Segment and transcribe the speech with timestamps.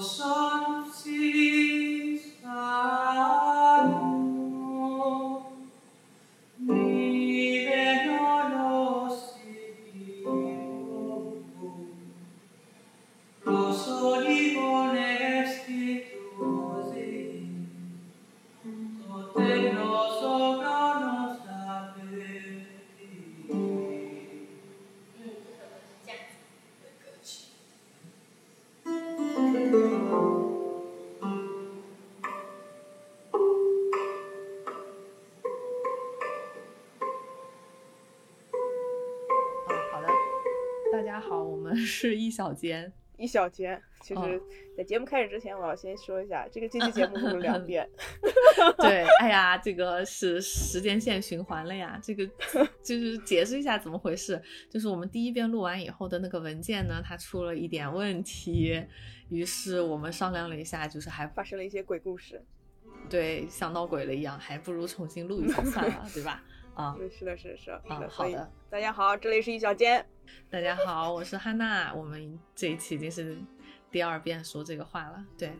[0.00, 0.39] so
[42.08, 43.82] 是一小间，一小间。
[44.00, 44.42] 其实，
[44.74, 47.86] 在节目开始之前，我要先说一下，这个这期节目录了两遍。
[48.80, 52.00] 对，哎呀，这个是时间线循环了呀。
[52.02, 52.26] 这个
[52.82, 54.40] 就是解释一下怎么回事，
[54.70, 58.82] 就是我们第一遍录完以后的那个文件呢，它出了一点问题，
[59.28, 62.42] 于是我们商量了一下，就是还发生了一些鬼故事。
[63.10, 66.42] 对，像闹鬼了一样，还不如重新录一次算了， 对吧？
[66.72, 67.82] 啊，是的，是的，是的。
[67.88, 68.50] 啊，好的。
[68.70, 70.06] 大家好，这里是一小间。
[70.50, 71.94] 大家好，我是汉娜。
[71.94, 73.38] 我们这一期已经是
[73.90, 75.24] 第二遍说这个话了。
[75.38, 75.52] 对，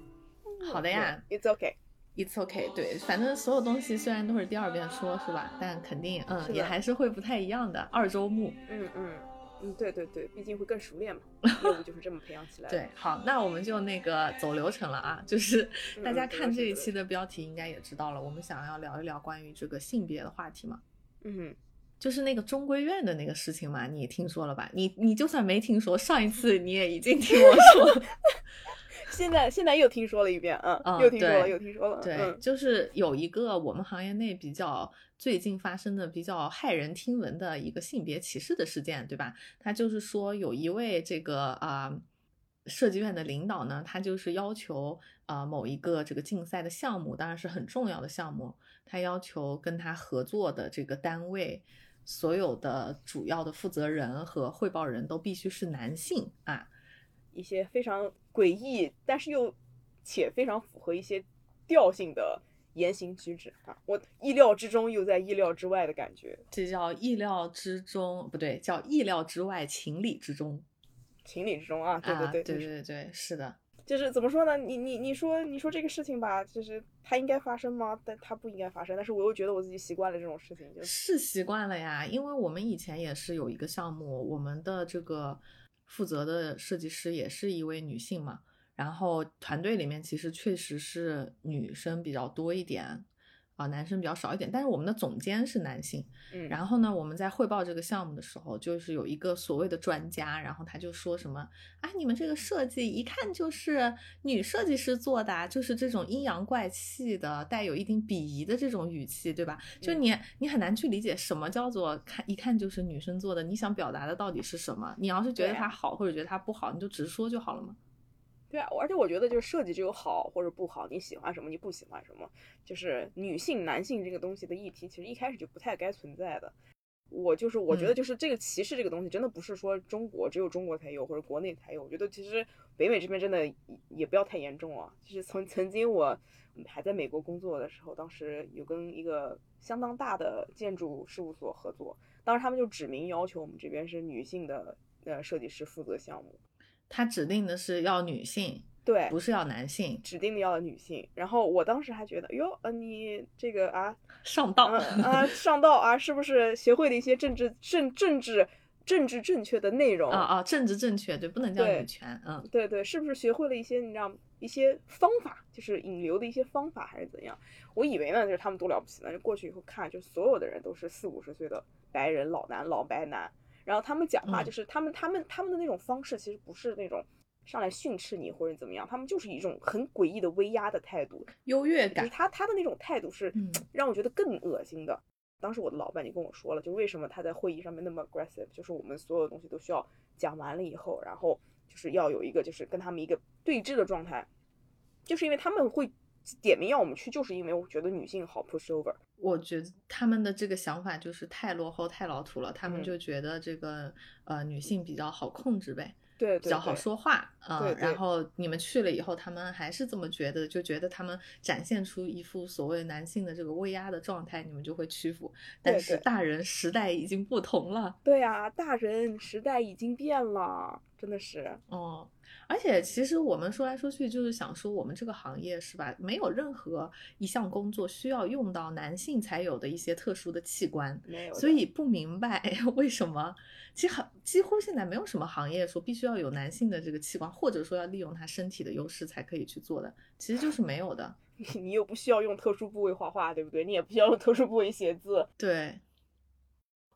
[0.73, 1.23] 好的呀。
[1.29, 1.75] It's okay.
[2.17, 2.75] It's okay.
[2.75, 5.53] 对，反正所有东西虽然都是第二遍说，是吧？
[5.61, 7.81] 但肯定，嗯，也还是会不太一样的。
[7.93, 8.53] 二周目。
[8.69, 9.15] 嗯嗯
[9.63, 11.23] 嗯，对对对，毕竟会更熟练嘛。
[11.63, 12.77] 业务就是这么培养起来的。
[12.77, 15.23] 对，好，那我们就那个走流程了啊。
[15.27, 15.71] 就是
[16.05, 20.81] 大家看这一期的标题，应该也知道了，我们想要聊一聊关于这个性别的话题嘛。
[21.23, 21.55] 嗯。
[22.01, 24.71] 就是那个中规院的那个事情嘛，你听说了吧？
[24.73, 28.03] 你你就算没听说，上一次你也已经听我说，
[29.13, 32.03] 现在现在又听说了一遍，嗯，又听说了，又听说了。
[32.03, 39.35] 对，就是有一个我们行业内比较最近发生的比较骇人听闻的一个性别歧视的事件，对吧？
[39.59, 41.95] 他就是说有一位这个啊
[42.65, 48.55] 设计院的领导呢，他就是要求啊某一个这个竞赛的项目，当然是很重要的项目，
[48.87, 51.63] 他要求跟他合作的这个单位。
[52.05, 56.69] 所有的主要的负责人和汇报人都必须是男性啊，
[57.33, 59.55] 一些非常诡异，但是又
[60.03, 61.25] 且非常符合一些
[61.67, 62.41] 调性的
[62.75, 70.61] 言行举止啊，我意料之中又在意料之外的感觉，这叫意料之中，不对，叫意料之外，情理之中，
[71.25, 73.60] 情理之中啊，对对对对对对，是的。
[73.91, 74.57] 就是怎么说呢？
[74.57, 77.99] 你你你说你说这个事情吧，就是它应该发生吗？
[78.05, 78.95] 但它不应该发生。
[78.95, 82.07] 但是我又觉得我自己习惯了这种事情，就是习惯了呀。
[82.07, 85.41] 因为我们以前也是有一个项目，我们的这个
[85.87, 88.39] 负责的设计师也是一位女性嘛，
[88.77, 93.05] 然后团队里面其实确实是女生比较多一点。
[93.61, 96.03] 啊，男生比较少一点，但是我们的总监是男性。
[96.33, 101.47] 嗯，然后呢，我们在汇报这个项目的时候，就是有一个所谓的专家，然后他就说什么
[101.81, 109.59] 啊，你们这个设计一看就是女设计师做的，就是这种阴阳怪气的，带有一定鄙夷的这种语气，对吧？
[109.83, 114.95] 就你你很难去理解什么叫做看一看就是女生做的，你想表达的到底是什么？
[114.99, 117.77] 你要是觉得它好或者觉得它不好，你就直说就好了嘛。
[118.51, 122.29] 对啊，而且我觉得就是设计只有好或者不好，你喜欢什么，你不喜欢什么，
[122.65, 126.53] 就是女性、男性这个东西的议题，其实一开始就不太该存在的。
[127.11, 131.83] 我就是我觉得就是这个歧视这个东西，真的不是说中国只有中国才有或者国内才有。
[131.83, 132.47] 我觉得其实
[132.77, 133.53] 北美这边真的
[133.89, 134.93] 也不要太严重啊。
[135.05, 136.17] 就是曾曾经我
[136.67, 146.39] 还在美国工作的时候，当时有跟一个相当大的建筑事务所合作，当时他们就指明要求我们这边是女性的呃设计师负责项目。
[146.91, 151.09] 他指定的是要女性，对，不是要男性，指定的要女性。
[151.15, 158.47] 然后我当时还觉得，哟，呃，你这个啊，上道啊，上道啊，是不是学会了一些政治政政治
[158.85, 167.39] 政治正确的内容啊啊，政治正确，对，不能叫女权，嗯，对对，是不是学会了一些你知道一些方法，就是引流的一些方法还是怎样？
[167.75, 171.63] 我以为呢，就是他们多了不起呢，就过去以后看，就所有的人都是四五十岁的
[171.93, 173.31] 白人老男老白男。
[173.65, 177.05] 然后他们讲话就是他们他们他们的那种方式，其实不是那种
[177.45, 182.09] 上来训斥你或者怎么样，他们就是一种很诡异的威压的态度，优越感。
[182.11, 183.33] 他他的那种态度是
[183.73, 185.01] 让我觉得更恶心的。
[185.41, 189.87] 当时我的老板就跟我说了，就为什么他在会议上面那么 aggressive，就是我们所有东西都需要
[190.17, 194.27] 讲完了以后，然后就是要有一个就是跟他们一个对峙的状态，
[195.05, 195.91] 就是因为他们会。
[196.41, 198.95] 点名要我们去，就是因为我觉得女性好 push over。
[199.17, 202.53] 我觉得他们的这个想法就是太落后、太老土了。
[202.53, 203.93] 他们就觉得这个
[204.25, 207.71] 呃女性比较好控制呗，对，比较好说话啊。
[207.79, 215.31] 然后你们去了以后，他们还是这么觉得，就觉得他们展现出一副所谓男性的这个威压的状态，你们就会屈服。
[215.61, 217.97] 但是大人时代已经不同了。
[218.03, 220.81] 对啊，大人时代已经变了。
[221.01, 221.51] 真的是。
[221.69, 222.07] 哦，
[222.47, 231.35] 而且其实我们说来说去就是想说，我们这个行业是吧，没有任何一项工作需要用到男性才有的一些特殊的器官，没有。
[231.35, 232.43] 所以不明白
[232.77, 233.35] 为什么，
[233.73, 241.15] 其实很几乎现在没有什么行业说必须要有男性的这个器官，或者说要利用他身体的优势才可以去做的，其实就是没有的。
[241.37, 243.65] 你你又不需要用特殊部位画画，对不对？
[243.65, 245.27] 你也不需要用特殊部位写字。
[245.39, 245.81] 对。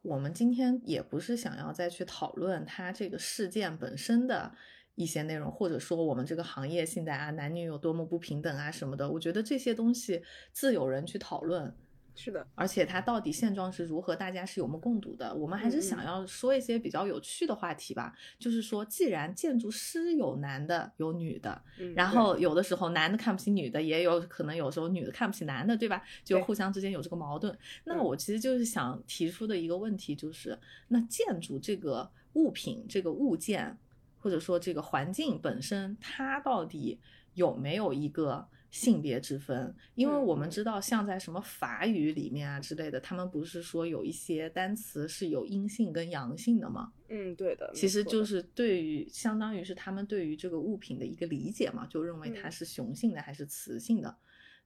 [0.04, 4.54] 我们今天也不是想要再去讨论它这个事件本身的
[4.96, 9.10] 一些内容，或者说我们这个行业现在啊男女有多么不平等啊什么的。
[9.10, 10.22] 我觉得这些东西
[10.52, 11.74] 自有人去讨论。
[12.16, 15.34] 是的，而且它到底现状是如何，大家是有目共睹的。
[15.34, 18.14] 我们还是想要说一些比较有趣的话题吧。
[18.38, 21.60] 就是说，既然建筑师有男的有女的，
[21.96, 26.02] 然后有的时候男的看不起女的，也有可能有时候女的看不起男的，对吧？
[26.22, 27.56] 就互相之间有这个矛盾。
[27.84, 30.56] 那我其实就是想提出的一个问题，就是
[30.88, 33.76] 那建筑这个物品、这个物件，
[34.20, 37.00] 或者说这个环境本身，它到底
[37.34, 38.46] 有没有一个？
[38.74, 46.92] 性别之分，因为我们知道，像在什么法语里面啊之类的，他们不是说有一些单词是有阴性跟阳性的吗？
[47.08, 47.70] 嗯，对的。
[47.72, 54.12] 其实就是对于，相当于是他们对于这个物品的一个理解嘛，就认为它是雄性的还是雌性的。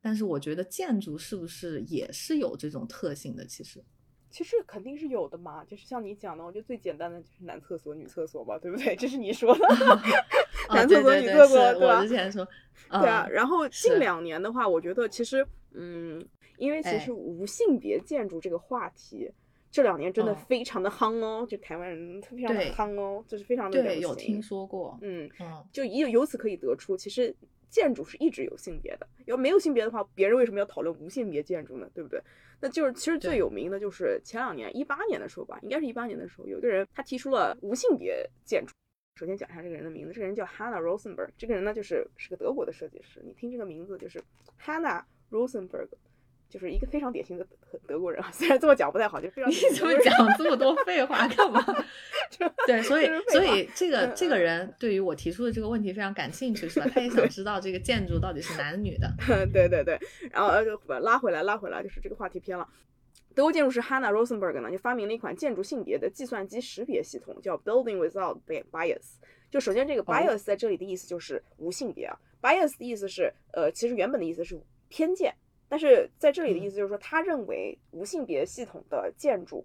[0.00, 3.44] 但是我觉得建筑是不是也是有这种特性的？
[3.44, 3.84] 其实。
[4.30, 8.94] 其实肯定是有的嘛，就是像你讲的，我觉得最简单的就是男厕所、女厕所吧，对不对？
[8.96, 9.66] 这是你说的，
[10.74, 11.98] 男厕所、女厕所，对吧？
[11.98, 12.46] 我之前说，
[12.90, 13.26] 对啊。
[13.30, 16.24] 然后近两年的话，我觉得其实，嗯，
[16.56, 19.30] 因为其实无性别建筑这个话题，
[19.70, 27.34] 这两年真的非常的夯哦，就台湾人非常的夯哦，就是非常的对，有听说过，嗯嗯，就由由此可以得出，其实
[27.68, 31.90] 建筑是一直有性别的，要没有性别的话，别人为什么要讨论无性别建筑呢？
[31.94, 32.20] 对不对？
[32.60, 38.72] 那就是其实最有名的就是前两年一八年的时候吧，应该是一八年的时候，有一个人他提出了无性别建筑。
[39.16, 43.20] 首先讲一下这个人的名字，这个人叫 Hanna Rosenberg，这个人呢就是是个德国的设计师。
[43.24, 44.22] 你听这个名字就是
[44.60, 45.88] Hanna Rosenberg。
[46.48, 47.46] 就是一个非常典型的
[47.86, 49.50] 德国人啊， 虽然这么讲不太好，就非常。
[49.50, 51.62] 你怎么讲这么多废话 干嘛？
[52.66, 56.86] 对，所以所以这个这个人对于我提出的这个问题非常感兴趣，是吧？
[56.94, 59.12] 他也想知道这个建筑到底是男女的。
[59.52, 59.98] 对对对，
[60.30, 62.66] 然后呃拉回来拉回来，就是这个话题偏了。
[63.34, 69.18] 德国建筑师 Hanna Rosenberg 呢，就发明了一款建筑性别的计算机识别系统，叫 Building Without Bias。
[69.50, 75.32] 就首先这个 bias 在这里的意思就是无性别啊，bias 的意思是呃，其实原本的意思是偏见。
[75.68, 79.64] 但是在这里的意思就是说，他认为无性别系统的建筑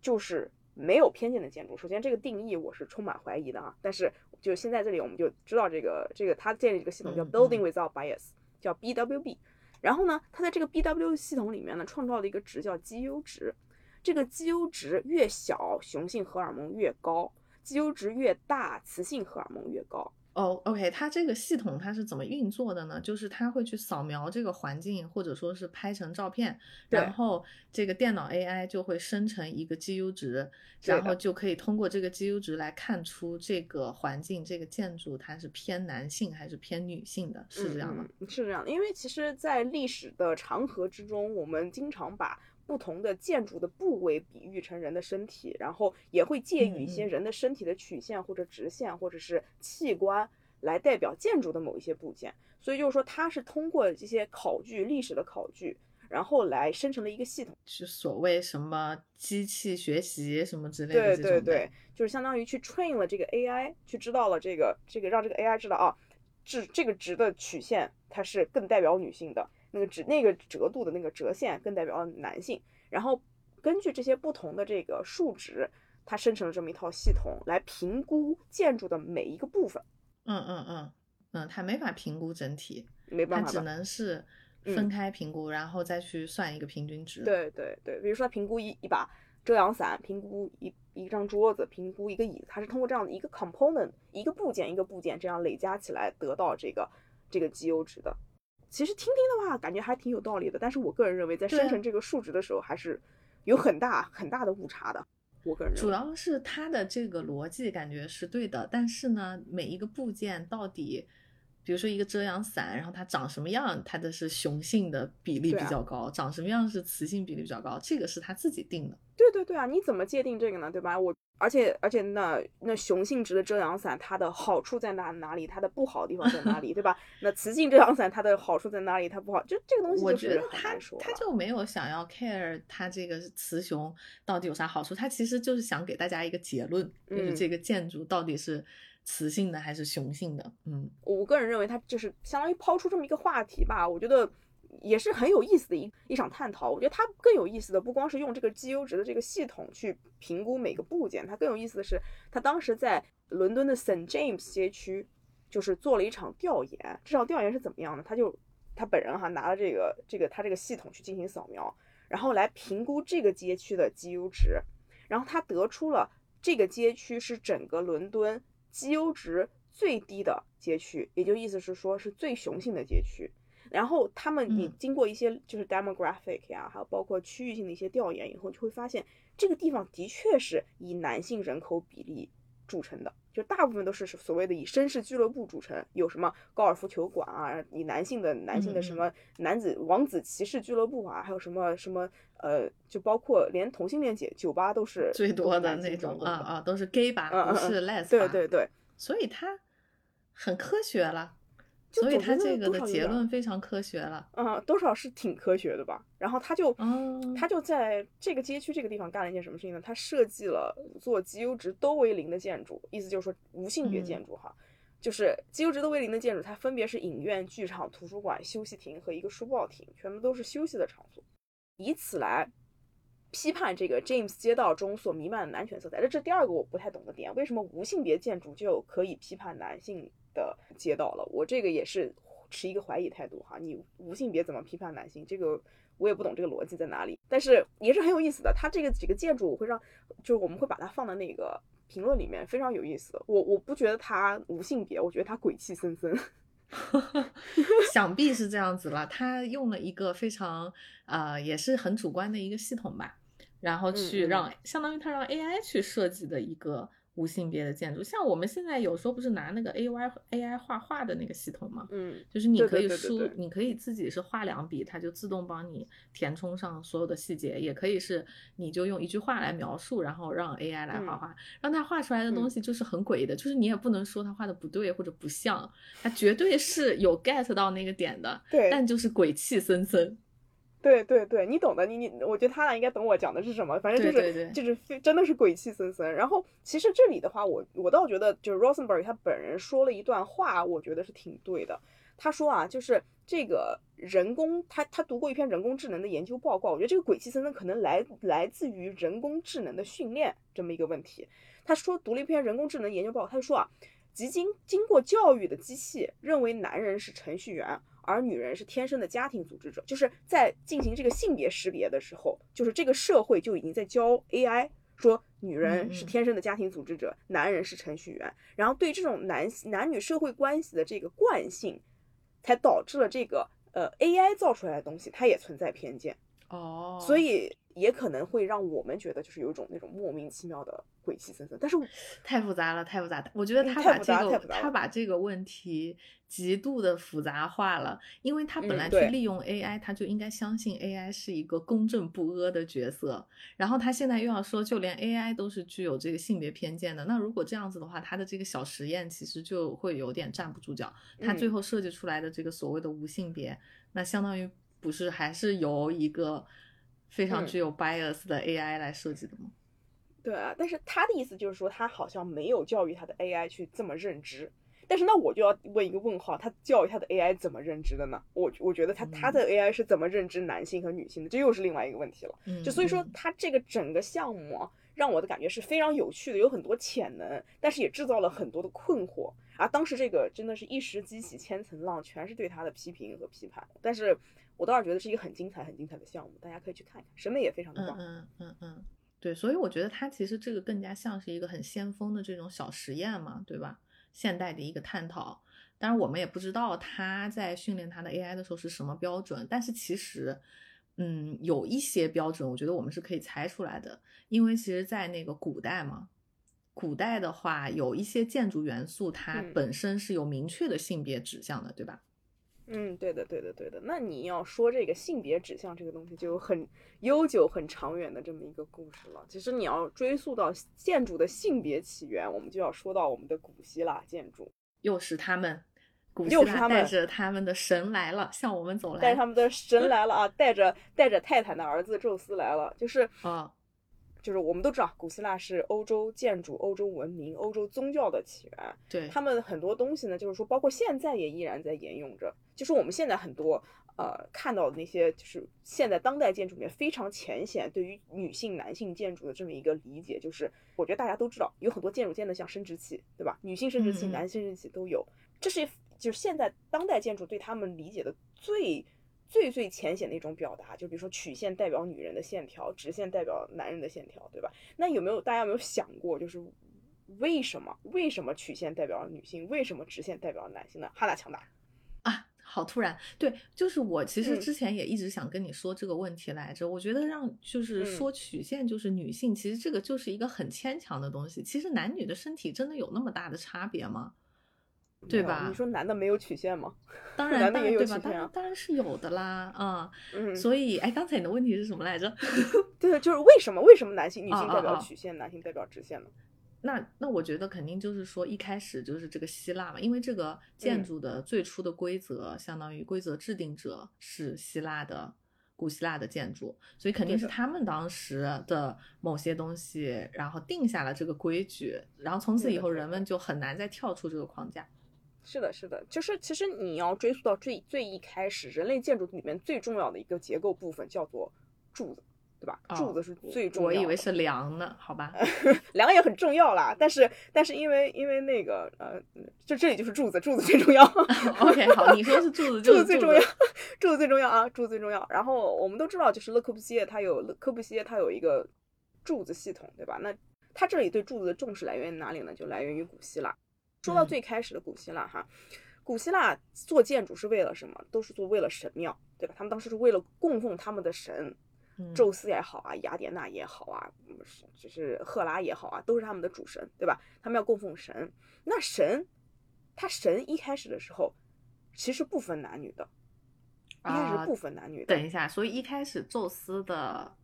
[0.00, 1.76] 就是没有偏见的建筑。
[1.76, 3.74] 首先，这个定义我是充满怀疑的啊。
[3.80, 8.30] 但是，就现在这里我们就知道这个这个他建立这个系统叫 Building Without Bias，
[8.60, 9.38] 叫 BWB。
[9.80, 13.54] 然后呢，他在这个 BW 系统里面呢，创造了一个值叫 GU 值。
[14.02, 17.32] 这个 GU 值越小，雄性荷尔蒙越高
[17.64, 20.12] ；GU 值越大，雌性荷尔蒙越高。
[20.34, 23.00] 哦，OK，它这个系统它是怎么运作的呢？
[23.00, 26.58] 就是它会去扫描这个环境，或者说是拍成照片，
[26.88, 30.50] 然后这个电脑 AI 就会生成一个 GU 值，
[30.82, 38.06] 然后就可以通过这个 GU 值来看出这个环境、这个建筑它是偏男性还是偏女性的，是这样吗？
[38.28, 42.40] 是这样的，因为其实，在历史的长河之中，我们经常把
[42.72, 50.26] 不同的建筑的部位比喻成人的身体，然后也会借于一些人的身体的曲线或者直线或者是器官
[50.62, 52.32] 来代表建筑的某一些部件。
[52.62, 55.76] 所以就是说，它是通过这些考据、历史的考据，
[56.08, 61.14] 然后来生成了一个系统，是所谓什么机器学习什么之类的。
[61.14, 65.94] 对对对，就是相当于去 train 了这个 AI，去知道了这个这个让这个 AI 知道啊，
[66.42, 69.46] 这这个值的曲线它是更代表女性的。
[69.72, 73.20] 那个折那个折度的那个折线更代表男性，然后
[73.60, 75.68] 根据这些不同的这个数值，
[76.04, 79.82] 它生成了这么一套系统来评估建筑的每一个部分。
[80.24, 80.92] 嗯嗯嗯
[81.32, 84.24] 嗯，它没法评估整体，没办法，它只能是
[84.62, 87.24] 分开评估，然后再去算一个平均值。
[87.24, 89.08] 对对对，比如说评估一一把
[89.42, 96.86] 遮阳伞，评估一一张桌子，评估一个椅子，它是通过这样的一个 component 一个部件一个部件这样累加起来得到这个
[97.30, 98.14] 这个绩优值的。
[98.72, 100.58] 其实听听的话，感觉还挺有道理的。
[100.58, 102.98] 但是我个人认为，在生成这个数值的时候，还是
[103.44, 105.06] 有很大很大的误差的。
[105.44, 111.06] 我个人主要是它的这个逻辑感觉是对的，但是呢，每一个部件到底，
[111.62, 118.96] 比如说一个遮阳伞，然后它长什么样，它的是雄性的比例比较高，长什么样是雌性比例比较高，这个是他自己定的。
[119.16, 120.70] 对对对啊，你怎么界定这个呢？
[120.70, 120.98] 对吧？
[120.98, 121.14] 我。
[121.38, 125.44] 而且而且，那那雄性质的遮阳伞，它的好处在哪哪里？
[125.46, 126.72] 它的不好的地方在哪里？
[126.72, 126.96] 对吧？
[127.20, 129.08] 那雌性遮阳伞，它的好处在哪里？
[129.08, 133.92] 它不好，就这个东西，我觉得他他就没有想要 care 它这个雌雄
[134.24, 138.64] 到底有啥好处，他其实就是想给大家一个结论，就是这个建筑到底是
[139.02, 140.52] 雌性的还是雄性的？
[140.66, 144.30] 嗯，我个人认为它就是相当于抛出这么一个话题吧，我觉得
[144.80, 146.70] 也是很有意思的一一场探讨。
[146.70, 152.00] 我觉得它更有意思的不光是用这个绩优值的这个系统去评估每个部件，它更有意思的是，
[152.30, 155.06] 他当时在伦敦的 St James 街区
[155.50, 157.00] 就是做了一场调研。
[157.04, 158.02] 这场调研是怎么样的？
[158.02, 158.34] 他就
[158.74, 161.74] 他本人哈拿了这个这个他这个系统去进行扫描，
[162.08, 164.60] 然后来评估这个街区的绩优值，
[165.08, 166.10] 然后他得出了
[166.40, 168.42] 这个街区是整个伦敦。
[168.70, 173.30] 绩优值最低的街区，也就意思是说是最雄性的街区。
[173.72, 179.02] 然后他们你经过一些就是 demographic 呀，还有包括区域性的一些调研以后，就会发现
[179.36, 182.28] 这个地方的确是以男性人口比例
[182.68, 199.58] 著称的，就大部分都是所谓的以绅士俱乐部著称，有什么高尔夫球馆啊，以男性的男性的什么男子王子骑士俱乐部啊，还有什么什么呃，就包括连同性恋酒酒吧都是最多的那种啊啊，都是 gay 吧，不是 les 对对对，所以它
[200.34, 201.36] 很科学了。
[201.92, 206.02] 所以他这个的结论非常科学了，嗯，多少是挺科学的吧。
[206.18, 206.74] 然后他就，
[207.36, 209.80] 他就在这个街区这个地方干了一件什么事情呢？
[209.80, 214.54] 他设计了做绩优值都为零的建筑，意思就是说无性别建筑哈，
[215.00, 221.22] 就是绩优值都为零的建筑，它分别是影院、剧场、图书馆、休息亭和一个书报亭，全部都是休息的场所，
[221.76, 222.50] 以此来
[223.32, 226.00] 批判这个 James 街道中所弥漫的男权色彩。
[226.00, 230.10] 这这第二个我不太懂的点，为什么无性别建筑就可以批判男性？
[230.34, 232.12] 的街道了，我这个也是
[232.50, 233.58] 持一个怀疑态度哈。
[233.58, 235.24] 你无性别怎么批判男性？
[235.26, 235.60] 这个
[235.98, 238.52] 我也不懂这个逻辑在哪里，但是也是很有意思的。
[238.54, 239.80] 它这个几个建筑，我会让
[240.22, 243.20] 就是我们会把它放在那个评论里面，非常有意思。
[243.26, 246.18] 我我不觉得它无性别，我觉得它鬼气森森。
[247.92, 249.06] 想必是这样子了。
[249.06, 250.72] 他用了一个非常
[251.04, 253.18] 呃也是很主观的一个系统吧，
[253.60, 256.88] 然后去让相当于他让 AI 去设计的一个。
[257.14, 261.86] 无性别的建筑，像我们现在有时候不是拿那个 A Y A I 画画的那个系统吗？
[261.90, 268.24] 嗯，就是你可以输，你可以自己是画两笔，它就自动帮你填充上所有的细节，也可以是
[268.56, 275.70] 你就用一句话来描述，然后让 A I 来画画，让它画出来的东西就是很诡异的，就是你也不能说它画的不对或者不像，
[276.02, 280.16] 它绝对是有 get 到那个点的，对，但就是鬼气森森。
[280.82, 286.12] 对对对，你懂的，你你，我觉得他俩应该懂我讲的是什么，反正就是就是非真的是鬼气森森。
[286.12, 291.80] 然后其实这里的话，我我倒觉得就是 Rosenberg 他本人说了一段话，我觉得是挺对的。
[292.18, 301.28] 他说啊，就是这个人工，他他读过一篇人工智能的研究报告，我觉得这个鬼气森森可能来来自于人工智能的训练这么一个问题。
[301.64, 303.68] 他说读了一篇人工智能研究报告，他就说啊，
[304.12, 307.80] 即经经过教育的机器认为男人是程序员。
[308.02, 321.80] 而女人是天生的家庭组织者，就是在进行这个性别识别的时候，就是这个社会就已经在教 AI 说女人是天生的家庭组织者，男人是程序员，然后对这种男男女社会关系的这个惯性，
[322.42, 326.16] 才导致了这个呃 AI 造出来的东西它也存在偏见
[326.52, 330.84] 哦，所以也可能会让我们觉得就是有一种那种莫名其妙的。
[331.04, 331.76] 鬼气森森，但是
[332.22, 333.28] 太复杂了，太复杂。
[333.34, 335.96] 我觉得他把这个他把这个问题
[336.28, 343.26] 极度的复杂化了，因为他本来去利用 AI，他就应该相信 AI 是一个公正不阿的角色。
[343.56, 347.04] 然后他现在又要说，就连 AI 都是具有这个性别偏见的。
[347.06, 350.94] 那如果这样子的话，他的这个小实验其实就会有点站不住脚。
[351.18, 353.58] 他最后设计出来的这个所谓的无性别，
[353.90, 354.48] 那相当于
[354.82, 356.44] 不是还是由一个
[357.08, 359.50] 非常具有 bias 的 AI 来设计的吗？
[360.22, 364.52] 对啊，但是他的意思就是说，他好像没有教育他的 AI 去这么认知。
[364.88, 368.20] 但是那我就要问一个问号，他教育他的 AI 怎么认知的呢？
[368.34, 371.30] 我我觉得他他的 AI 是怎么认知男性和女性的？
[371.30, 372.34] 这又是另外一个问题了。
[372.62, 379.32] 就所以说，他这个整个项目让我的感觉是非常有趣的，有很多潜能，但是也制造了很多的困惑。
[379.56, 383.66] 啊，当时这个真的是一时激起千层浪，全是对他的批评和批判。
[383.80, 384.16] 但是
[384.56, 387.96] 我倒是觉得是一个很精彩、很精彩的项目，大家可以去看一看，审美也非常的棒。
[387.98, 388.84] 嗯嗯嗯。
[389.18, 393.80] 对，所以我觉得它其实这个更加像是一个很先锋的这种小实验嘛，对吧？
[394.12, 395.42] 现代的一个探讨。
[395.78, 400.40] 当然，我们也不知道他在训练他的 AI 的时候是什么标准，但是其实，
[400.96, 404.00] 嗯，有一些标准，我觉得我们是可以猜出来的。
[404.28, 406.08] 因为其实，在那个古代嘛，
[406.74, 412.02] 古代的话，有一些建筑元素，它本身是有明确的性别指向的，对吧？
[412.66, 413.80] 嗯，对的，对的，对的。
[413.82, 416.66] 那你要说这个性别指向这个东西，就很
[417.00, 419.24] 悠久、很长远的这么一个故事了。
[419.28, 424.50] 其实你要追溯到建筑的性别起源，我们就要说到我们的古希腊建筑，
[424.82, 425.62] 又是他们，
[426.14, 429.88] 古希腊带着他们的神来了，向我们走来，带他们的神。
[429.88, 433.52] 来了啊，带着带着泰坦的儿子宙斯来了，就是啊，
[434.22, 438.76] 就是我们都知道，古希腊是欧洲建筑、欧洲文明、欧洲宗教的起源。
[438.88, 442.32] 对，他们很多东西呢，就是说，包括现在也依然在沿用着。
[442.54, 443.62] 就是我们现在很多
[443.96, 453.38] 呃看到的那些，就是现在当代建筑里面非常浅显对于女性、男性建筑的这么一个理解，就是我觉得大家都知道，有很多建筑建的像生殖器，对吧？
[453.42, 455.04] 女性生殖器、男性生殖器都有，
[455.40, 458.84] 这是就是现在当代建筑对他们理解的最。
[459.32, 464.52] 最最浅显的一种表达，就比如说曲线代表女人的线条，直线代表男人的线条，对吧？
[464.76, 466.38] 那有没有大家有没有想过，就是
[467.18, 470.90] 为什么为什么曲线代表女性，为什么直线代表男性呢？
[470.94, 471.42] 哈达强大
[472.02, 476.68] 啊，好突然，对，就是我其实之前也一直想跟你说这个问题来着。
[476.68, 481.42] 我觉得让就是说曲线就是女性，其实这个就是一个很牵强的东西。
[481.42, 484.12] 其实男女的身体真的有那么大的差别吗？
[485.08, 485.46] 对吧？
[485.48, 486.72] 你说男的没有曲线吗？
[487.16, 487.98] 当然，当然对吧？
[487.98, 489.90] 当然，当然是有的啦，啊，
[490.34, 492.10] 所以，哎，刚才你的问题是什么来着？
[492.80, 493.60] 对，就是为什么？
[493.60, 496.06] 为什么男性、女性代表曲线，男性代表直线呢？
[496.62, 505.12] 那，那我觉得肯定就是说，一开始就是这个希腊嘛，因为这个建筑的最初的规则，相当于规则制定者是希腊的
[505.56, 514.66] 古希腊的建筑，所以肯定是他们当时的某些东西，然后定下了这个规矩，然后从此以后人们就很难再跳出这个框架。
[515.24, 521.32] 是的，是的，就是其实你要追溯到最最一开始，人类建筑里面最重要的一个结构部分叫做
[521.72, 522.02] 柱子，
[522.40, 522.58] 对吧？
[522.74, 523.76] 柱子是最重要的。
[523.76, 525.12] 我以为是梁呢，好吧，
[525.74, 526.74] 梁也很重要啦。
[526.76, 529.00] 但是但是因为因为那个呃，
[529.46, 530.82] 就这里就是柱子，柱子最重要。
[531.40, 533.20] OK，好，你说是柱子， 柱子最重要，
[533.78, 535.06] 柱子最重要啊，柱子最重要。
[535.08, 538.44] 然后我们都知道，就是勒柯布西耶他有勒克布西耶他有一个
[539.04, 539.98] 柱子系统，对吧？
[540.02, 540.12] 那
[540.52, 542.34] 他这里对柱子的重视来源于哪里呢？
[542.34, 543.32] 就来源于古希腊。
[543.82, 545.26] 说到最开始的古希腊哈，
[545.82, 547.84] 古希腊做建筑是为了什么？
[547.90, 549.34] 都是做为了神庙，对吧？
[549.36, 551.36] 他们当时是为了供奉他们的神，
[551.92, 553.90] 宙斯也好啊，雅典娜也好啊，
[554.24, 557.00] 是就是赫拉也好啊，都是他们的主神，对吧？
[557.20, 558.12] 他们要供奉神。
[558.44, 559.04] 那神，
[559.74, 561.12] 他神一开始的时候
[561.74, 562.88] 其实不分男女的，
[563.84, 564.94] 一开始不分男女的。
[564.94, 567.16] 等一下，所以一开始宙斯的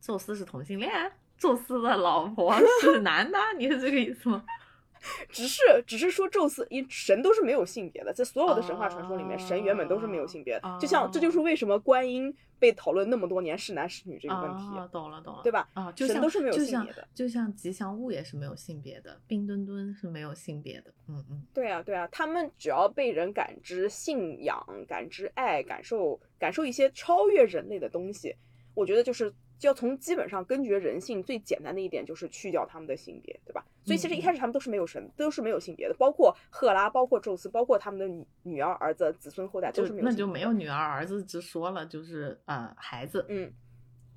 [0.00, 0.90] 宙斯是同性恋，
[1.36, 4.42] 宙斯的老婆是男的，你是这个意思吗？
[5.28, 10.78] 只是，只是说宙斯，因神都是没有性别的，在所有的神话传说里面，神原本都是没有性别的。
[10.80, 14.64] 就像，这就是为什么观音被讨论那么多年是男是女这个问题。
[14.92, 15.68] 懂了，懂了，对吧？
[15.74, 17.08] 啊，神都是没有性别的。
[17.14, 20.92] 就像吉祥物也是没有性别的，冰墩墩是没有性别的。
[21.08, 28.34] 嗯嗯，对啊，对啊，他们只要被人感知信仰、感知爱、感受感受一些超越人类的东西，
[28.74, 29.32] 我觉得就是。
[29.60, 33.62] 就要从基本上根绝人性最简单的一点，就是去掉他们的性别，对吧？
[33.84, 40.08] 所以其实一开始他们都是没有神，都是没有性别的，包括赫拉，包括宙斯，包括他们的女女儿、儿子、子孙后代都是没有。
[40.08, 43.26] 那就没有女儿、儿子之说了，就是呃孩子。
[43.28, 43.52] 嗯，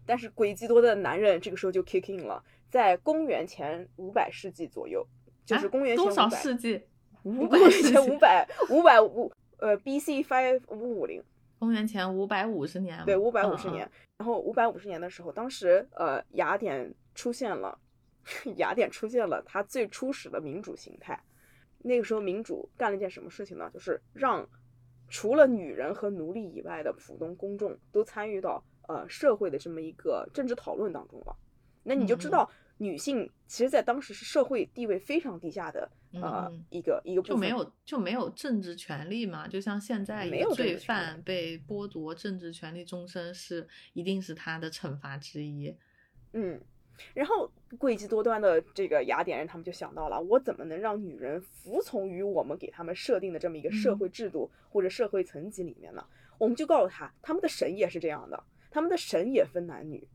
[0.05, 5.05] 但是诡计多的男人这个时候就 kick in 了，在公元前五百世纪左右，
[5.45, 6.81] 就是公元前多少世纪？
[7.23, 11.21] 五百前五百五百五呃 B C five 五五零。
[11.63, 13.89] 公元前五百五十年，对，五百五十年。
[14.17, 17.79] 然后五百五十年的时候，当时呃，雅典出现了，
[18.57, 21.17] 雅典出现了它最初始的民主形态。
[21.77, 23.69] 那个时候，民主干了一件什么事情呢？
[23.73, 24.45] 就是让
[25.07, 31.33] 除了女人和奴隶以外的普通公众都参与到呃社会的这么一个政治讨论当中了。
[31.81, 32.49] 那你就知道。
[32.79, 35.89] 女性其实，在当时是社会地位非常低下的，
[36.21, 39.47] 呃，一个一个就没有就没有政治权利嘛？
[39.47, 45.75] 就像现在没有罪犯被剥夺政治权利，终身是一定是他的惩罚之一。
[46.33, 46.61] 嗯，
[47.13, 56.05] 然后诡计多端的这个雅典人，他们就想到了，我怎么能让女人服从于我们给他们设定的这么一个社会制度或者社会层级里面呢？
[56.37, 60.07] 我们就告诉他，他们的神也是这样的，他们的神也分男女。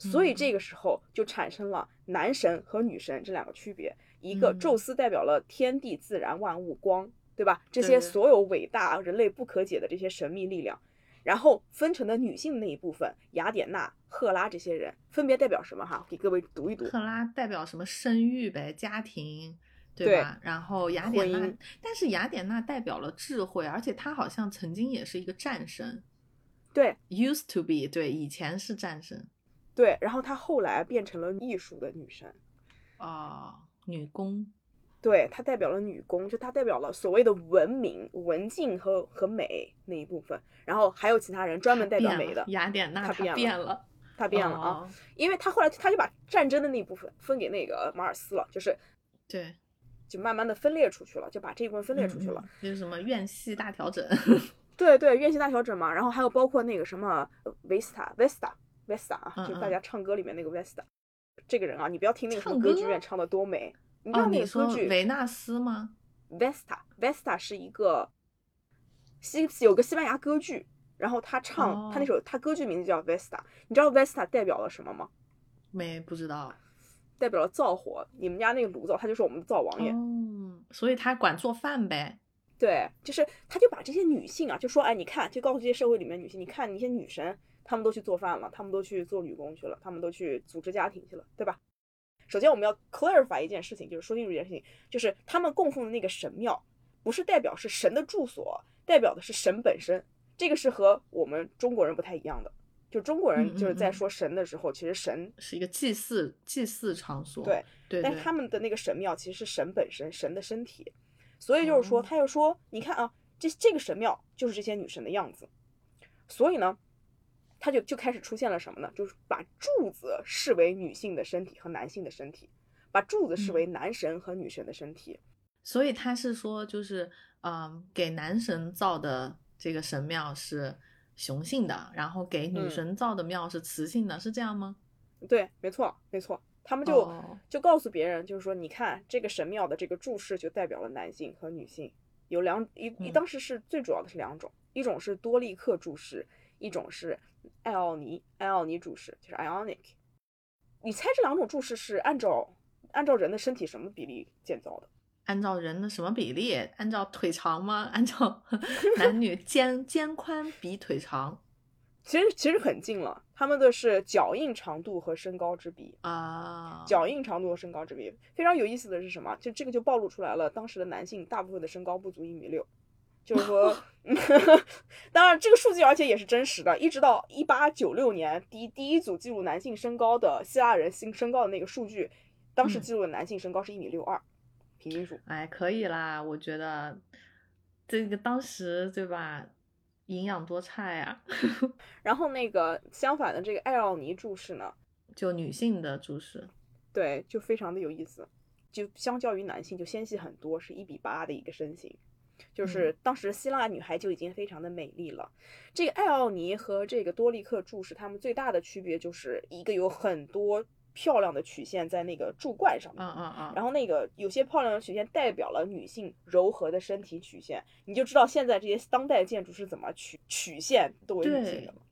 [0.00, 7.62] 所以这个时候就产生了男神和女神这两个区别，一个宙斯代表了天地自然万物光，对吧？
[7.70, 10.78] 这些所有伟大人类不可解的这些神秘力量，
[11.22, 15.84] 然后分成的女性那一部分，雅典娜、赫拉这些人分别代表什么？
[15.84, 16.84] 哈，给各位读一读。
[16.86, 17.86] 赫拉代表什么？
[17.86, 19.56] 生育呗，家庭，
[19.94, 20.38] 对吧？
[20.42, 26.02] 然后雅典娜，但是雅典娜代表了智慧，而且她好像曾经也是一个战神。
[26.74, 29.26] 对，used to be，对，以前是战神。
[29.74, 32.34] 对，然后她后来变成了艺术的女神，
[32.96, 33.54] 啊，
[33.88, 34.46] 女工，
[35.00, 40.38] 对，她代表了女工，就她代表了所谓的文明、文静和和美那一部分。
[40.64, 43.84] 然后还有其他人专门代表美的，雅典娜，她变了，
[44.16, 48.76] 她变了啊，因为她后来她就把战争的那一部分分给那个马尔斯了，就是
[49.26, 49.54] 对，
[50.06, 54.06] 就慢慢的分裂出去了，就把这一部分分裂出去了，就是什么院系大调整，
[54.76, 57.26] 对对，院系大调整嘛，然后还有包括那个什么
[57.62, 58.54] 维斯塔，维斯塔。
[58.88, 60.82] 维斯塔啊，就大家唱歌里面那个 Vesta，
[61.46, 65.90] 这个人啊，你不要听那个什么歌剧院唱的多美，你知哦，道那个歌剧维纳斯吗
[66.30, 68.10] ？Vesta，Vesta 是一个
[69.20, 75.08] 西有个西班牙歌剧，然后他唱、他那哦首他歌剧名字叫 Vesta，你知道 Vesta 代表了什么吗？
[75.70, 76.52] 没不知道。
[77.18, 79.90] 代表了灶火，你们家那个炉灶，他就是我们的灶王爷。
[79.90, 82.18] 哦，所以他管做饭呗。
[82.56, 87.36] 对，就是他就把这些女性啊，就说，哎，你看，就告诉这些社会里面女性，你看那些女神，
[87.68, 91.60] 她们都去做饭了，他们都去做女工去了，他们都去组织家庭去了，对吧？
[92.26, 96.64] 首先我们要 clarify 一件事情，就是说清楚一件事情，就是他们供奉的那个神庙，
[97.02, 100.02] 不是代表是神的住所，代表的是神本身，
[100.34, 102.50] 这个是和我们中国人不太一样的。
[102.90, 107.44] 就中国人就是在说神的时候，其实神是一个祭祀祭祀场所。
[107.44, 110.90] 对对对但是他们的那个神庙其实是神本身，神的身体，
[111.38, 115.46] 所以就是说，哦他又说，你看啊，这这个神庙就是这些女神的样子，
[116.28, 116.78] 所以呢，
[117.58, 118.90] 他就就开始出现了什么呢？
[118.94, 122.48] 就是把柱子视为女性的身体和男性的身体，
[122.92, 125.18] 把柱子视为男神和女神的身体。
[125.64, 127.10] 所以他是说，就是
[127.42, 130.74] 嗯，给男神造的这个神庙是
[131.14, 134.76] 雄性的，然后给女嗯神造的庙是雌性的，是这样吗？
[135.28, 141.92] 对，没错，没错，他们就、哦就告诉别人，就是说，你看这个神庙的这个柱式就代表了男性和女性，
[142.28, 146.24] 有两一一嗯当时是最主要的是两种，一种是多利克柱式，
[146.58, 147.18] 一种是
[147.62, 149.78] 艾奥尼艾奥尼柱式，就是 Ionic。
[150.82, 152.56] 你猜这两种注释是按照
[152.92, 154.88] 按照人的身体什么比例建造的？
[155.24, 156.54] 按照人的什么比例？
[156.76, 157.90] 按照腿长吗？
[157.92, 158.42] 按照
[158.96, 161.42] 男女肩肩宽比腿长
[162.02, 165.94] 其实其实很近了，他们的是脚印长度和身高之比。
[166.00, 166.82] 啊？
[166.86, 168.10] 脚印长度和身高之比。
[168.34, 169.36] 非常有意思的是什么？
[169.36, 172.66] 就这个就暴露出来了，当时的男性大部分的身高不足一米六，
[173.28, 173.76] 就是说，
[175.12, 182.10] 当然这个数据而且也是真实的，一直到一八九六年第一第一组记录男性身高的希腊人性身高的那个数据，
[182.54, 184.18] 当时嗯记录的男性身高是一米六二，
[184.78, 185.20] 平均数。
[185.26, 186.98] 哎，可以啦，我觉得
[187.86, 189.46] 这个当时对吧，
[190.06, 191.20] 营养多差呀，
[192.02, 194.72] 然后那个相反的这个艾奥尼注释呢，
[195.14, 196.48] 就女性的注释。
[196.94, 198.26] 对，就非常的有意思，
[198.72, 201.94] 就相较于男性就纤细很多，是一比八的一个身形。
[202.54, 205.30] 就是当时希腊女孩就已经非常的美丽了。
[205.72, 213.52] 这个艾奥尼和这个多利克柱是它们最大的区别，就是一个有很多漂亮的曲线在那个柱冠上面，嗯嗯嗯。
[213.54, 221.82] 然后那个有些漂亮的曲线代表了女性柔和的身体曲线，你就知道现在这些当代建筑是怎么曲曲线都为女性的了。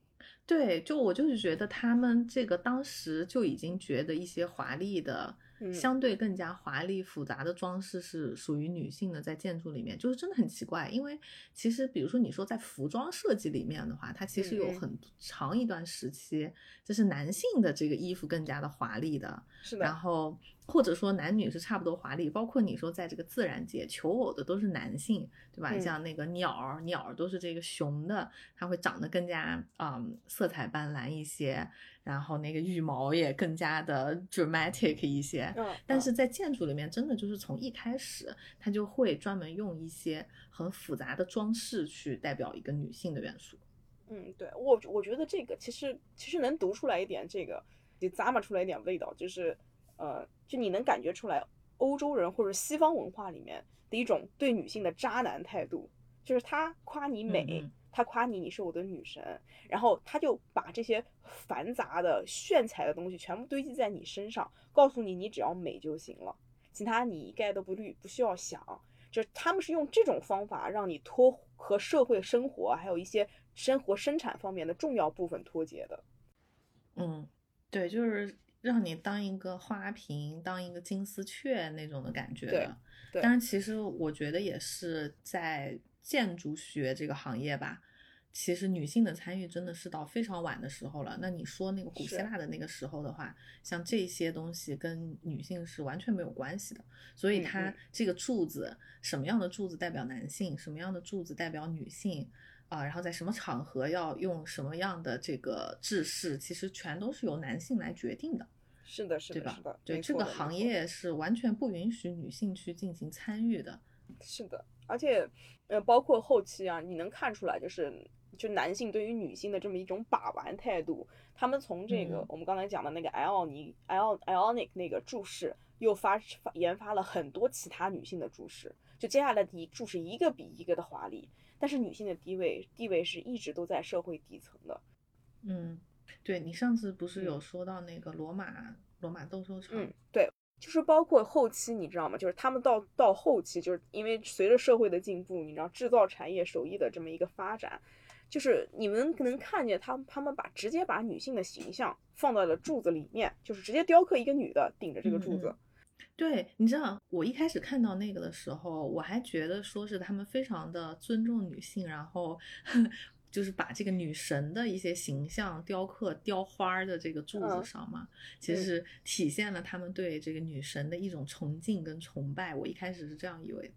[0.45, 10.89] 对，就我就是觉得他们这个当时就已经觉得一些华丽的、嗯相对更加华丽复杂的装饰是属于女性的，在建筑里面，就是真的很奇怪。
[10.89, 11.19] 因为
[11.55, 16.51] 其实比如说你说在服装设计里面的话，它其实有很长一段时期，
[16.85, 25.71] 就是男性的这个衣服更加的华丽的，是的，然后或者说男女是差不多华丽，包括你说在这个自然界求偶的都是男性，对吧？
[25.73, 31.71] 嗯像那个鸟儿，鸟儿都是这个雄的，它会长得更加嗯色彩斑斓一些，
[32.07, 35.53] 然后那个羽毛也更加的 dramatic 一些。
[35.85, 43.59] 但是在建筑里面，真的就是从一开始，它就会专门用一些很复杂的装饰去代表一个女性的元素。
[44.09, 47.61] 嗯，对我我觉得这个其实其实能读出来一点这个，
[47.99, 49.59] 就咂摸出来一点味道，就是
[49.97, 51.45] 呃，就你能感觉出来
[51.79, 55.91] 欧洲人或者西方文化里面的一种对女性的渣男态度，
[56.25, 66.37] 就是他夸你美，嗯嗯他夸你你是我的女神，然后他就把这些繁杂的炫彩的东西全部堆积在你身上，告诉你你只要美就行了，
[66.75, 68.63] 其他你一概都不虑不需要想。
[69.11, 76.05] 就是他们是用这种方法让你脱和社会生活还有一些生活生产方面的重要部分脱节的。
[76.97, 77.27] 嗯，
[77.71, 82.77] 对，就是让你当一个花瓶，当一个金丝雀那种的感觉对的。
[83.11, 87.83] 对当然，其实我觉得也是在建筑学这个行业吧，
[88.33, 91.19] 其实女性的参与真的是到非常晚的时候了。
[91.21, 96.85] 那你说那个古希腊的那个时候的话，像这些东西跟女性是完全没有关系的。
[97.17, 102.31] 所以嗯它嗯这个柱子，什么样的柱子代表男性，什么样的柱子代表女性，
[102.69, 108.47] 啊、然后在什么场合要用什么样的这个制式，其实全都是由男性来决定的，
[108.85, 109.81] 是的，是的，是的，？
[109.85, 113.81] 对，这个行业是完全不允许女性去进行参与的。
[114.21, 115.29] 是的，而且
[115.69, 117.93] 呃，包括后期啊，你能看出来，就是
[118.39, 134.81] 就男性对于女性的这么一种把玩态度，他们从这个、嗯我们刚才讲的那个艾奥尼艾奥 Ionic 那个注释，又发发研发了很多其他女性的注释，就接下来的一注释一个比一个的华丽，但是女性的地位地位是一直都在社会底层的。
[135.43, 135.81] 嗯，
[136.23, 139.79] 对你上次不是有嗯说到那个罗马罗马斗兽场。
[139.81, 142.17] 嗯，对，就是包括后期，你知道吗？
[142.17, 147.81] 就是他们到到后期，就是因为随着社会的进步，你知道制造产业手艺的这么一个发展，
[148.31, 155.55] 就是你们能看见他他们把直接把女性的形象放到了柱子里面，就是直接雕刻一个女的顶着这个柱子。
[156.15, 162.39] 对，你知道我一开始看到那个的时候，我还觉得说是他们非常的尊重女性，然后
[163.37, 168.09] 就是把这个女神的一些形象雕刻雕花的这个柱子上嘛，
[168.41, 172.55] 其实体现了他们对这个女神的一种崇敬跟崇拜。
[172.55, 173.71] 我一开始是这样以为，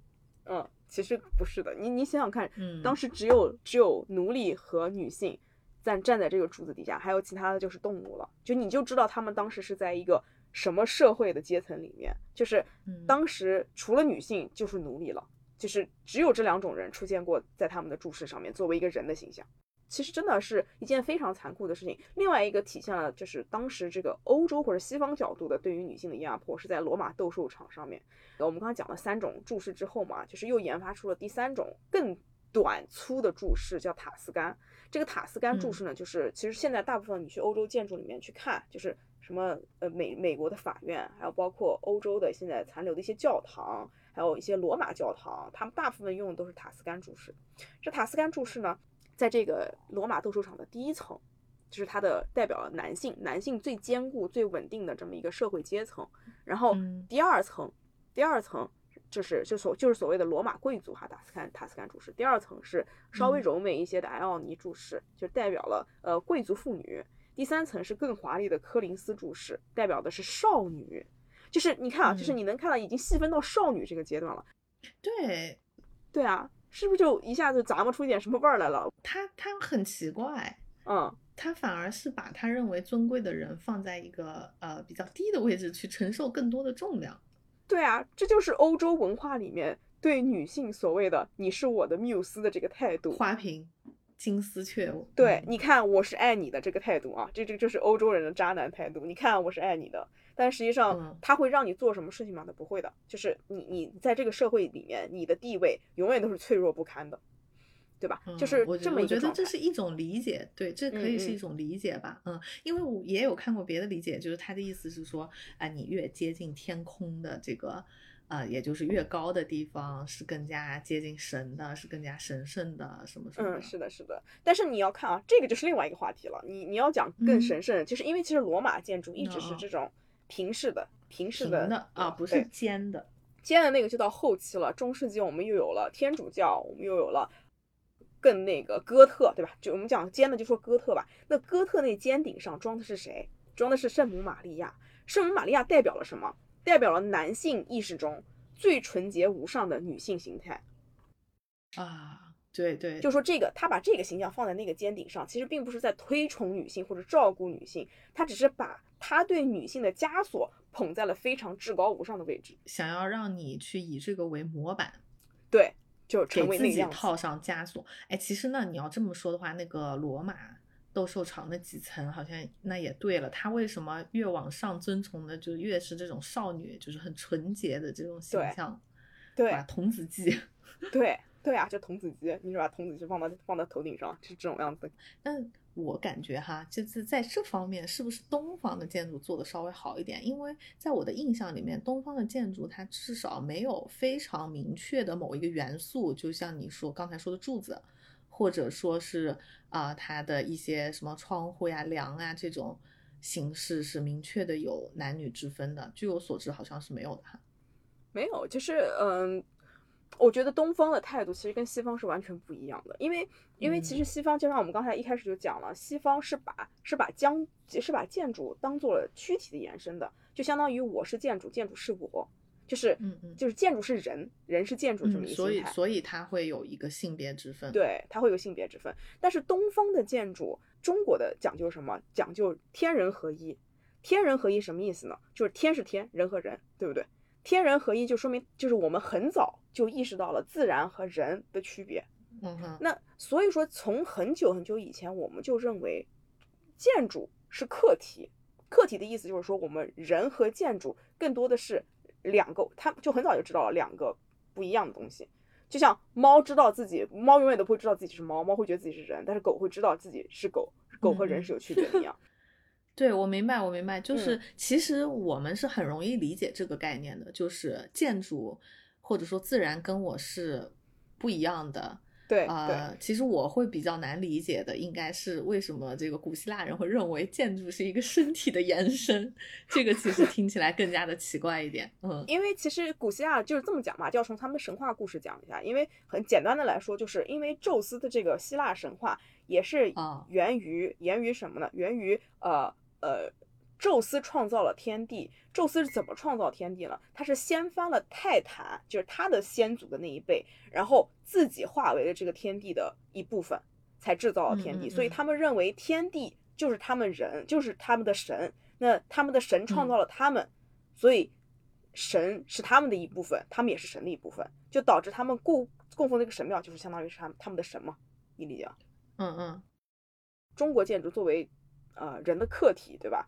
[0.46, 1.76] 嗯，其实不是的。
[1.78, 5.38] 你你想想看，嗯，当时只有只有奴隶和女性
[5.84, 10.24] 站站在这个柱子底下，还有其他的就是动物了，就你就知道他们当时是在一个。
[10.52, 12.66] 什么社会的阶层里面，就是
[13.06, 15.24] 当时除了女性就是奴隶了，
[15.60, 19.46] 就是只有这两种人出现过在他们的注释上面，作为一个人的形象。
[19.90, 22.00] 其实真的是一件非常残酷的事情。
[22.16, 28.02] 另外一个体现了就是当时这个欧洲或者西方角度的对于女性的压迫，是在罗马斗兽场上面。
[28.40, 32.18] 我们刚刚讲了三种注释之后嘛，就是又研发出了第三种更
[32.54, 34.58] 短粗的注释，叫塔斯干。
[34.90, 38.96] 这个塔斯干注释呢，就是其实现在大部分你去欧洲建筑里面去看，就是。
[39.22, 47.34] 什么呃美美国的法院，还有包括欧洲的现在残留的一些教堂，还有一些罗马教堂，他们大部分用的都是塔斯干柱式。
[47.82, 48.78] 这塔斯干柱式呢，
[49.16, 51.20] 在这个罗马斗兽场的第一层，
[51.70, 56.08] 就是它的代表了男性，男性最坚固、最稳定的这么一个社会阶层。
[56.44, 56.76] 然后
[57.08, 57.72] 第二层，
[58.14, 58.70] 第二层
[59.10, 62.12] 就是就所就是所谓的罗马贵族哈塔斯干塔斯干柱式。
[62.14, 67.04] 第二层是稍微柔美一些的埃奥尼柱式，就代表了呃贵族妇女。
[67.36, 71.06] 第三层是更华丽的科林斯注释，代表的是少女，
[71.52, 74.46] 就是你看啊，就是你能看到已经细分到少女这个阶段了。
[75.02, 75.58] 对，
[76.12, 78.92] 对啊，是不是就一下子咂摸出一点什么味儿来了？
[79.04, 87.20] 他他很奇怪，嗯，他反而是把他认为尊贵的人放在一个呃比较低的位置去承受更多的重量。
[87.68, 93.12] 对啊，这就是欧洲文化里面对女性所谓的“你是我的缪斯”的这个态度。
[93.12, 93.70] 花瓶。
[94.18, 99.06] 金丝雀，对，你看我是爱你的这个态度啊，这这就是欧洲人的渣男态度。
[99.06, 100.06] 你看我是爱你的，
[100.40, 102.46] 但实际上他会让你做什么事情吗？
[102.48, 107.20] 他不会的，就是你你在这个社会里面，你的地位永远都是脆弱不堪的，
[108.00, 108.22] 对吧？
[108.38, 112.22] 就是这么觉得这是一种理解，对，这可以是一种理解吧。
[112.24, 117.84] 嗯，因为我也有看过别的理解，就是他的意思是说，啊，你越接近天空的这个。
[118.30, 123.58] 啊，也就是越高的地方是更加接近神的，是更加神圣的，什么什么？
[123.58, 124.22] 嗯，是的，是的。
[124.44, 126.40] 但是你要看啊，这个就是另外一个话题了。
[126.46, 129.92] 你你要讲更神圣，就是因为其实罗马建筑一直是这种
[130.30, 133.06] 平视的、平视的啊，不是尖的。
[133.44, 137.30] 尖的那个就到后期了，中世纪我们又有了天主教，我们又有了
[138.22, 139.52] 更那个哥特，对吧？
[139.60, 141.06] 就我们讲尖的就说哥特吧。
[141.28, 143.28] 那哥特那尖顶上装的是谁？
[143.58, 144.74] 装的是圣母玛利亚。
[145.06, 146.34] 圣母玛利亚代表了什么？
[146.64, 148.22] 代表了男性意识中
[148.54, 150.62] 最纯洁无上的女性形态
[151.78, 152.29] 啊，
[152.60, 164.92] 对对，就说这个，他把这个形象放在那个尖顶上，其实并不是在推崇女性或者照顾女性，他只是把他对女性的枷锁捧在了非常至高无上的位置，想要让你去以这个为模板，
[165.50, 165.74] 对，
[166.06, 167.86] 就给自己套上枷锁。
[168.10, 170.36] 哎，其实呢，你要这么说的话，那个罗马。
[170.92, 178.82] 斗兽场那几层好像那也对了，他为什么越往上尊崇的就越是这种少女，就是很纯洁的这种形象，
[179.36, 179.64] 对吧？
[179.68, 180.36] 童子鸡，
[180.92, 184.92] 对对啊，就童子鸡，你是把童子鸡放到放到头顶上，是这种样子。
[185.24, 190.26] 但我感觉哈，就是在这方面，是不是东方的建筑做的稍微好一点？
[190.26, 197.82] 因为在我的印象里面，东方的建筑它至少没有非常明确的某一个元素，就像你说刚才说的柱子。
[198.32, 202.80] 或者说是啊，它的一些什么窗户呀、梁啊这种
[203.20, 205.92] 形式是明确的有男女之分的。
[205.94, 207.38] 据我所知，好像是没有的哈。
[208.14, 209.44] 没有，就是嗯，
[210.20, 212.96] 我觉得东方的态度其实跟西方是完全不一样的。
[213.00, 213.28] 因为
[213.58, 222.30] 因为其实西方就像我们刚才一开始就讲了，西方是把是把将是把建筑当做了躯体的延伸的，就相当于我是建筑，建筑是我。
[222.68, 227.72] 就是，嗯嗯，就是建筑是人，人是建筑这么一个所以，所以它会有一个性别之分。
[227.72, 228.96] 对，它会有性别之分。
[229.20, 232.00] 但是东方的建筑，中国的讲究什么？
[232.14, 233.58] 讲究天人合一。
[234.04, 235.18] 天人合一什么意思呢？
[235.34, 237.04] 就是天是天，人和人，对不对？
[237.50, 242.04] 天人合一就说明，就是我们很早就意识到了自然和人的区别。
[242.42, 242.78] 嗯哼。
[242.80, 246.08] 那所以说，从很久很久以前，我们就认为
[246.78, 248.30] 建筑是客体。
[248.70, 251.84] 客体的意思就是说，我们人和建筑更多的是。
[252.24, 254.14] 两个，他就很早就知道了两个
[254.54, 255.26] 不一样的东西，
[255.70, 262.14] 就像猫知道自己，猫永远都不会知道自己是猫，猫会觉得自己是人，但是狗会知道自己是狗，狗和人是有区别的一样。
[263.00, 268.60] 对，我明白，我明白，就是嗯其实我们是很容易理解这个概念的，就是建筑
[269.00, 270.70] 或者说自然跟我是
[271.18, 271.98] 不一样的。
[272.28, 279.34] 对呃，其实我会比较难理解的，应该是为什么这个古希腊人会认为建筑是一个身体的延伸，
[279.70, 281.90] 这个其实听起来更加的奇怪一点。
[282.04, 285.64] 嗯因为其实古希腊就是这么讲嘛，就要从他们神话故事讲一下。
[285.64, 291.68] 因为很简单的来说，就是因为宙斯的这个希腊神话也是啊源于源于什么呢？
[291.74, 293.32] 源于呃呃，
[293.78, 295.32] 宙斯创造了天地。
[295.54, 297.00] 宙斯是怎么创造天地呢？
[297.14, 303.60] 他是掀翻了泰坦，就是他的先祖的那一辈，然后自己化为了这个天地的一部分，
[304.00, 304.88] 才制造了天地。
[304.88, 308.54] 嗯嗯嗯所以他们认为天地就是他们人，就是他们的神。
[308.78, 310.50] 那他们的神创造了他们，
[310.96, 311.30] 所以
[311.94, 317.98] 神是他们的一部分，他们也是神的一部分，就导致他们供供奉那个神庙，就是相当于是他们他们的神嘛，
[318.38, 318.76] 你理解吗？
[319.18, 319.64] 嗯嗯
[320.56, 321.50] 中国建筑作为
[322.00, 323.28] 呃人的客体，对吧？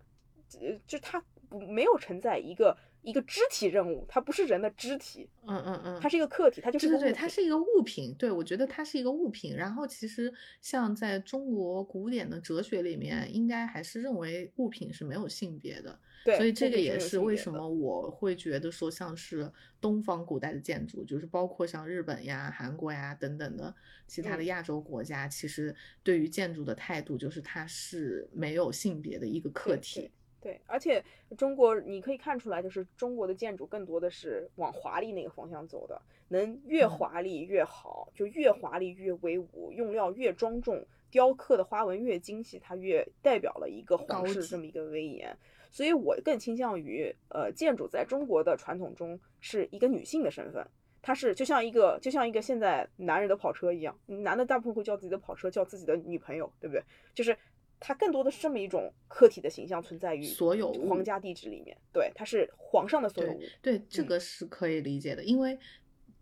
[0.59, 8.13] 呃，就它不没有承载一个一个肢体任务，它不是人的肢体，嗯嗯嗯，它是一个客体，它就是对对对，它是一个物品。
[8.15, 9.55] 对，我觉得它是一个物品。
[9.55, 15.99] 然后其实像在中国古典的哲学里面，应该还是认为物品是没有性别的。
[16.23, 23.73] 对，所以这个也是为什么我会觉得说，像是东方古代的建筑，就是包括像日本呀、韩国呀等等的
[24.07, 30.11] 其他的嗯亚洲国家，其实对于建筑的态度就是它是没有性别的一个客对体。
[30.39, 31.03] 对，而且
[31.37, 45.37] 中国你可以看出来，就是中国的建筑更多的是往华丽那个方向走的，能越嗯华丽越好，就越华丽越威武，用料越庄重，雕刻的花纹越精细，它越代表了一个皇室这么一个威严。
[45.71, 50.63] 所以我更倾向于，呃，建筑在中国的传统中是一个女性的身份，
[51.01, 56.83] 它是就像一个就像一个现在男人的跑车一样，男的大部分会叫自己的跑车叫自己的女朋友，对不对？
[57.15, 57.35] 就是
[57.79, 65.57] 它更多的是这么一种客体的形象存在于所有皇家地址里面，对，它是皇上的所有物，对，这嗯个是可以理解的，因为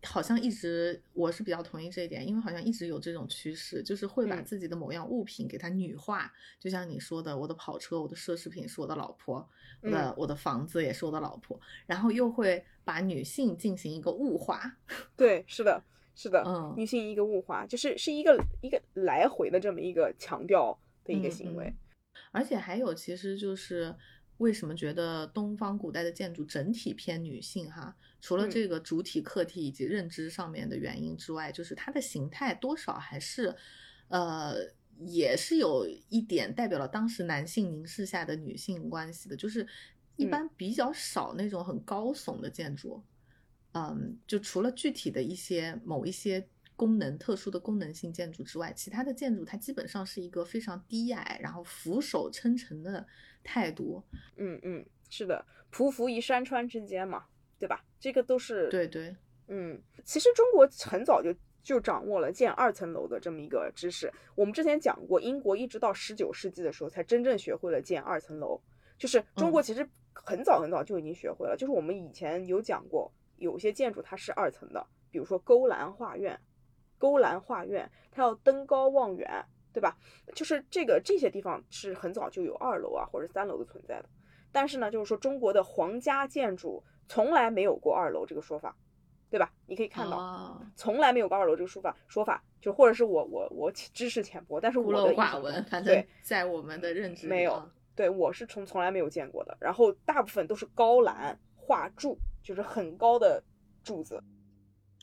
[0.03, 4.45] 好像一直我是比较同意这一点，因为好像一直有这种趋势，就是会把嗯。
[4.45, 9.47] 自己的某样物品给它女化，就像你说的，我的跑车、我的奢侈品是我的老婆，
[9.81, 10.15] 我的、嗯。
[10.17, 14.77] 我的房子也是我的老婆，然后又会把女性进行一个物化，
[15.17, 15.83] 对，是的，
[16.15, 21.73] 是的，嗯女性一个物化，就是是一个一个来回的这么一个强调的一个嗯行为，
[22.31, 23.93] 而且还有，其实就是
[24.39, 27.95] 为什么觉得东方古代的建筑整体偏女性哈？
[28.19, 33.55] 除了嗯这个主体、客体以及认知上面的原因之外，就是它的形态多少还是，
[34.07, 34.55] 呃，
[35.05, 39.67] 也是有一点代表了当时男性凝视下的女性关系的，就是
[40.15, 43.01] 一嗯般比较少那种很高耸的建筑。
[43.73, 46.47] 嗯，就除了具体的一些某一些
[46.79, 53.05] 功能特殊的功能性建筑之外，其他的建筑它基本上是一个非常低矮，然后俯首称臣的
[53.43, 54.01] 态度。
[54.37, 57.25] 嗯嗯，是的，匍匐于山川之间嘛，
[57.59, 57.83] 对吧？
[57.99, 59.13] 这个都是对对，
[59.49, 64.09] 嗯，其实中国很早就就掌握了建二层楼的这么一个知识。
[64.33, 68.57] 我们之前讲过，英国一直到十九世纪的时候才真正学会了建二层楼。
[68.97, 71.57] 就是中国嗯其实很早很早就已经学会了。
[71.57, 76.39] 就是我们以前有讲过，有些建筑它是二层的，比如说勾栏画院，
[76.99, 79.97] 勾栏画院它要登高望远，对吧？
[80.35, 84.09] 就是这个这些地方是很早就有二楼啊或者三楼的存在的。
[84.51, 88.75] 但是呢，就是说中国的皇家建筑从来没有过二楼这个说法，
[89.29, 89.53] 对吧？
[89.67, 99.55] 你可以看到，哦从来没有过二楼这个说法，说法就或者是我我我知识浅薄，但是我的寡闻，反正对在我们的认知没有啊对我是从从来没有见过的。
[99.61, 103.43] 然后大部分都是高栏画柱，就是很高的
[103.83, 104.23] 柱子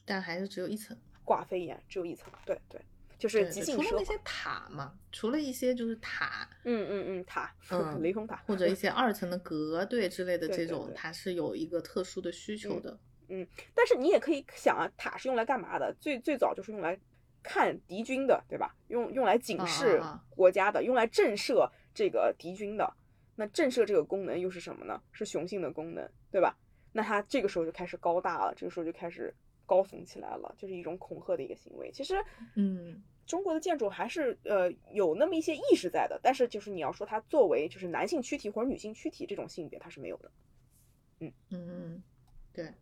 [0.04, 0.96] 但还是只有一层。
[1.26, 2.32] 挂飞檐，只有一层。
[2.46, 2.80] 对对，
[3.18, 3.52] 就是。
[3.52, 13.50] 除了那些塔嘛，除了一些就是塔，嗯嗯嗯，塔，嗯 雷峰塔或者一 些二层的阁对之类的这种，对它是有一个特殊的需求的嗯的。
[13.74, 15.94] 但是你也可以想啊，塔是用来干嘛的？
[16.00, 16.98] 最最早就是用来
[17.42, 18.74] 看敌军的，对吧？
[18.88, 22.90] 用用来警啊示国家的，用来震慑这个敌军的。
[23.38, 25.02] 那震慑这个功能又是什么呢？
[25.12, 26.56] 是雄性的功能，对吧？
[26.92, 29.34] 那它这个时候就开始高大了，这个时候就开始
[29.66, 31.90] 高耸起来了，就是一种恐吓的一个行为。
[31.92, 32.14] 其实
[32.54, 40.30] 嗯，中国的建筑还是呃有那么一些意识在的，但是就是你要说它作为就是男性躯体或者女性躯体这种性别，它是没有的。
[41.20, 42.02] 嗯嗯，
[42.52, 42.72] 对。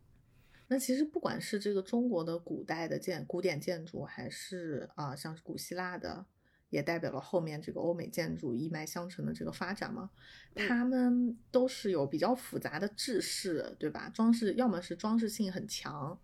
[0.66, 6.24] 那其实不管是这个中国的古代的建古典建筑，还是啊、像是古希腊的，
[6.70, 10.11] 也代表了后面这个欧美建筑一脉相承的这个发展嘛。
[10.55, 14.09] 嗯他们都是有比较复杂的制式，对吧？
[14.09, 16.18] 装饰要么是装饰性很强，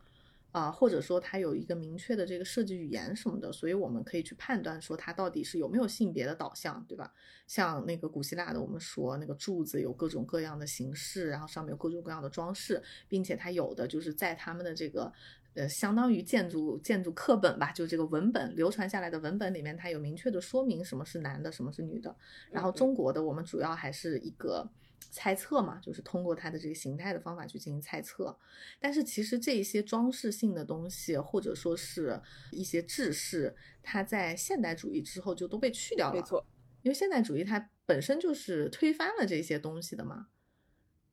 [0.52, 7.12] 啊、或者说它有一个明确的这个设计语言什么的，所以我们可以去判断说它到底是有没有性别的导向，对吧？
[7.46, 15.12] 像那个古希腊的，我们说那个柱子有各种各样的形式，然后上面有各种各样的装饰，并且它有的就是在他们的这个
[15.54, 22.14] 呃，相当于建筑建筑课本吧，就这个文本流传下来的文本里面，它有明确的说明什么是男的，什么是女的。
[22.50, 24.68] 然后中国的我们主要还是一个
[25.10, 28.36] 猜测嘛，就是通过它的这个形态的方法去进行猜测。
[28.78, 32.20] 但是其实这一些装饰性的东西，或者说是
[32.52, 36.14] 一些制式，它在现代主义之后就都被去掉了。
[36.14, 36.44] 没错，
[36.82, 40.28] 因为现代主义它本身就是推翻了这些东西的嘛。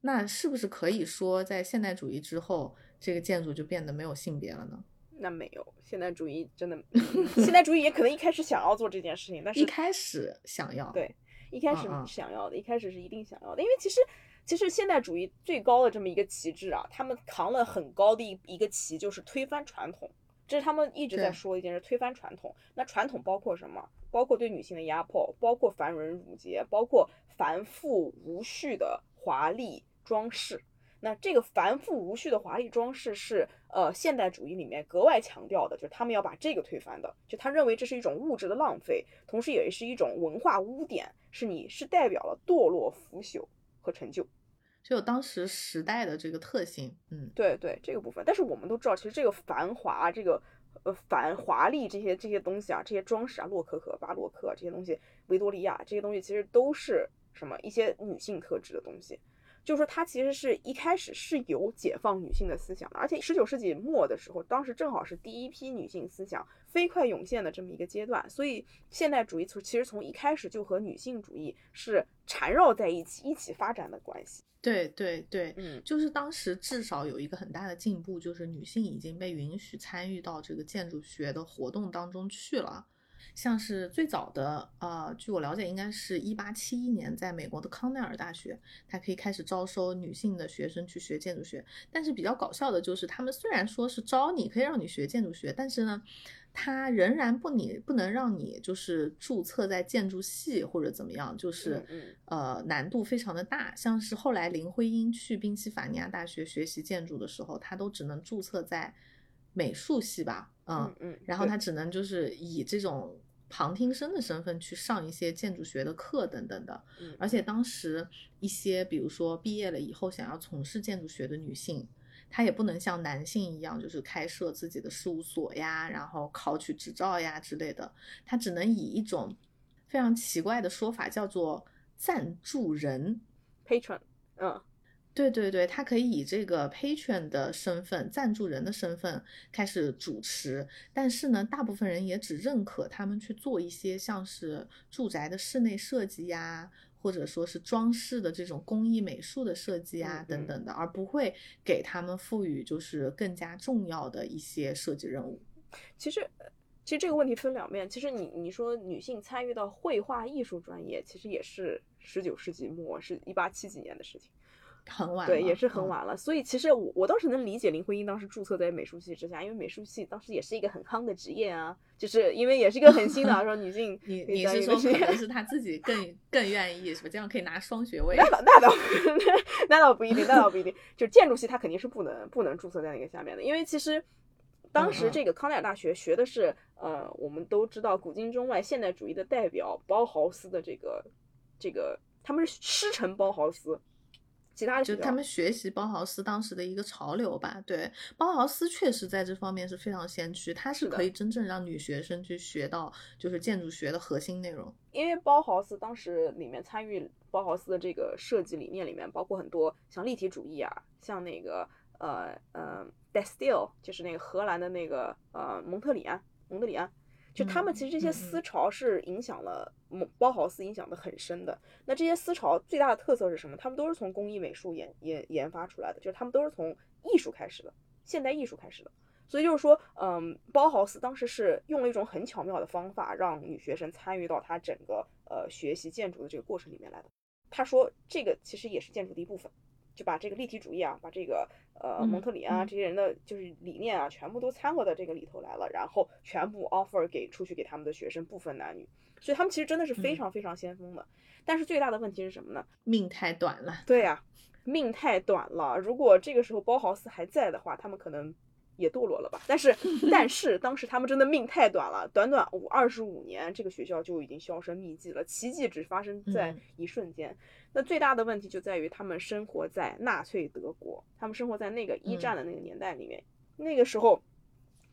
[0.01, 4.83] 那是不是可以说，在现代主义之后，这个建筑就变得没有性别了呢？
[5.19, 11.15] 那没有现代主义真的，嗯现代主义也可能一开始想要做这件事情，但是一开始想要，对
[11.52, 14.00] 一开始想要的，一开始是一定想要的，因为其实
[14.45, 20.10] 其实现代主义最高的这么一个旗帜啊，他们扛了很高的一一个旗，就是推翻传统。
[20.48, 22.56] 这是他们一直在说的一件事，推翻传统。
[22.74, 23.89] 那传统包括什么？
[24.10, 30.64] 包括对女性的压迫，包括繁文缛节，包括繁复无序的华丽装饰。
[31.00, 43.45] 那这个繁复无序的华丽装饰是呃现代主义里面格外强调的，就是他们要把这个推翻的，就他认为这是一种物质的浪费，同时也是一种文化污点，是你是代表了堕落、腐朽
[43.80, 44.26] 和陈旧。
[44.84, 50.41] 就有当时时代的这个特性，嗯，对对，这个部分，但是我们都知道，其实这个繁华、这个
[50.84, 59.20] 呃繁华丽这些这些东西啊，这些装饰啊，洛可可、巴洛克啊这些东西，维多利亚这些东西，其实都是什么一些女性特质的东西。
[59.68, 74.41] 就是说，它其实是一开始是有解放女性的思想的，而且十九世纪末的时候，当时正好是第一批女性思想飞快涌现的这么一个阶段，所以现代主义从其实从一开始就和女性主义是缠绕在一起、一起发展的关系。
[74.61, 82.88] 对对对，嗯，就是当时至少有一个很大的进步，就是女性已经被允许参与到这个建筑学的活动当中去了。
[83.38, 91.63] 像是最早的，呃，据我了解，应该是一八七一年，在美国的康奈尔大学，它可以开始招收女性的学生去学建筑学。
[91.91, 96.01] 但是比较搞笑的就是，他们虽然说是招你，可以让你学建筑学，但是呢，
[96.51, 101.85] 它仍然不你不能让你就是注册在建筑系或者怎么样，就是
[102.25, 103.75] 呃难度非常的大。
[103.75, 108.95] 像是后来林徽因去宾夕法尼亚大学学习建筑的时候，她都只能注册在
[109.53, 113.15] 美术系吧，嗯嗯，然后对他只能就是以这种
[113.50, 116.84] 旁听生的身份去上一些建筑学的课等等的。
[117.00, 118.08] 嗯而且当时
[118.39, 121.88] 一些比如说毕业了以后想要从事建筑学的女性，
[122.30, 127.93] 她也不能像男性一样就是开设自己的事务所呀，然后考取执照呀之类的，
[128.26, 129.36] 她只能以一种
[129.88, 133.22] 非常奇怪的说法叫做赞助人。
[133.66, 134.00] patron，
[134.38, 134.62] 嗯
[135.18, 146.70] 对对对，他可以以这个 patron 的身份、赞助人的身份开始主持，但是呢，大部分人也只认可他们去做一些像是住宅的室内设计呀，
[147.01, 151.34] 或者说是装饰的这种工艺美术的设计啊嗯嗯等等的，而不会
[151.65, 155.41] 给他们赋予就是更加重要的一些设计任务。
[155.97, 156.45] 其实，呃
[156.86, 157.89] 其实这个问题分两面。
[157.89, 164.32] 其实你你说女性参与到绘画艺术专业，其实也是十九世纪末，是一八七几年的事情，
[164.89, 166.15] 很晚对，也是很嗯晚了。
[166.15, 177.09] 所以其实我我倒是能理解林徽因当时注册在美术系之下，因为美术系当时也是一个很夯的职业啊，就是因为也是一个很新的啊，说女性 你你是说可能是她自己更更愿意是吧？
[177.11, 178.15] 这样可以拿双学位。
[178.17, 178.73] 那倒那倒
[179.69, 180.73] 那倒不一定，那倒不一定。
[180.95, 184.03] 就建筑系，她肯定是不能不能注册在那个下面的，因为其实
[184.71, 191.03] 当时这个康奈尔大学学的是呃，我们都知道古今中外现代主义的代表包豪斯的这个
[191.57, 193.79] 这个，他们是师承包豪斯，
[194.58, 197.62] 其他的就他们学习包豪斯当时的一个潮流吧。
[197.64, 204.74] 对，包豪斯确实在这方面是非常先驱，它是可以真正让女学生去学到就是建筑学的核心内容。
[204.91, 212.84] 因为包豪斯当时里面参与包豪斯的这个设计理念里面，包括很多像立体主义啊，像那个呃呃
[213.14, 216.91] d e s t i l 就是那个荷兰的那个呃蒙特里安，蒙特里安，
[217.38, 221.55] 就他们嗯其实这些嗯思潮是影响了蒙包豪斯影响的很深的。
[221.85, 223.55] 那这些思潮最大的特色是什么？
[223.55, 226.75] 他们都是从工艺美术研研研发出来的，就是他们都是从
[227.13, 227.71] 艺术开始的，
[228.05, 228.91] 现代艺术开始的。
[229.27, 237.09] 所以就是说，嗯，包豪斯当时是用了一种很巧妙的方法，让女学生参与到他整个呃学习建筑的这个过程里面来的。
[237.51, 239.51] 他说，这个其实也是建筑的一部分，
[239.98, 248.88] 就把这个立体主义啊，把这个呃嗯蒙特里安啊嗯这些人的就是理念啊，全部都掺和到这个里头来了，然后全部 offer 给出去给他们的学生，不分男女。
[249.20, 251.06] 所以他们其实真的是非嗯常非常先锋的。
[251.43, 252.64] 但是最大的问题是什么呢？
[252.84, 254.24] 命太短了，对呀、
[254.64, 255.78] 命太短了。
[255.78, 258.34] 如果这个时候包豪斯还在的话，他们可能
[258.78, 259.41] 也堕落了吧。
[259.45, 259.75] 但是
[260.09, 267.36] 但是当时他们真的命太短了，短短五二十五年，这个学校就已经销声匿迹了，奇迹只发生在一瞬间。
[267.73, 273.21] 那最大的问题就在于他们生活在纳粹德国，他们生活在那个一战的那个年代里面，
[273.57, 274.21] 那个时候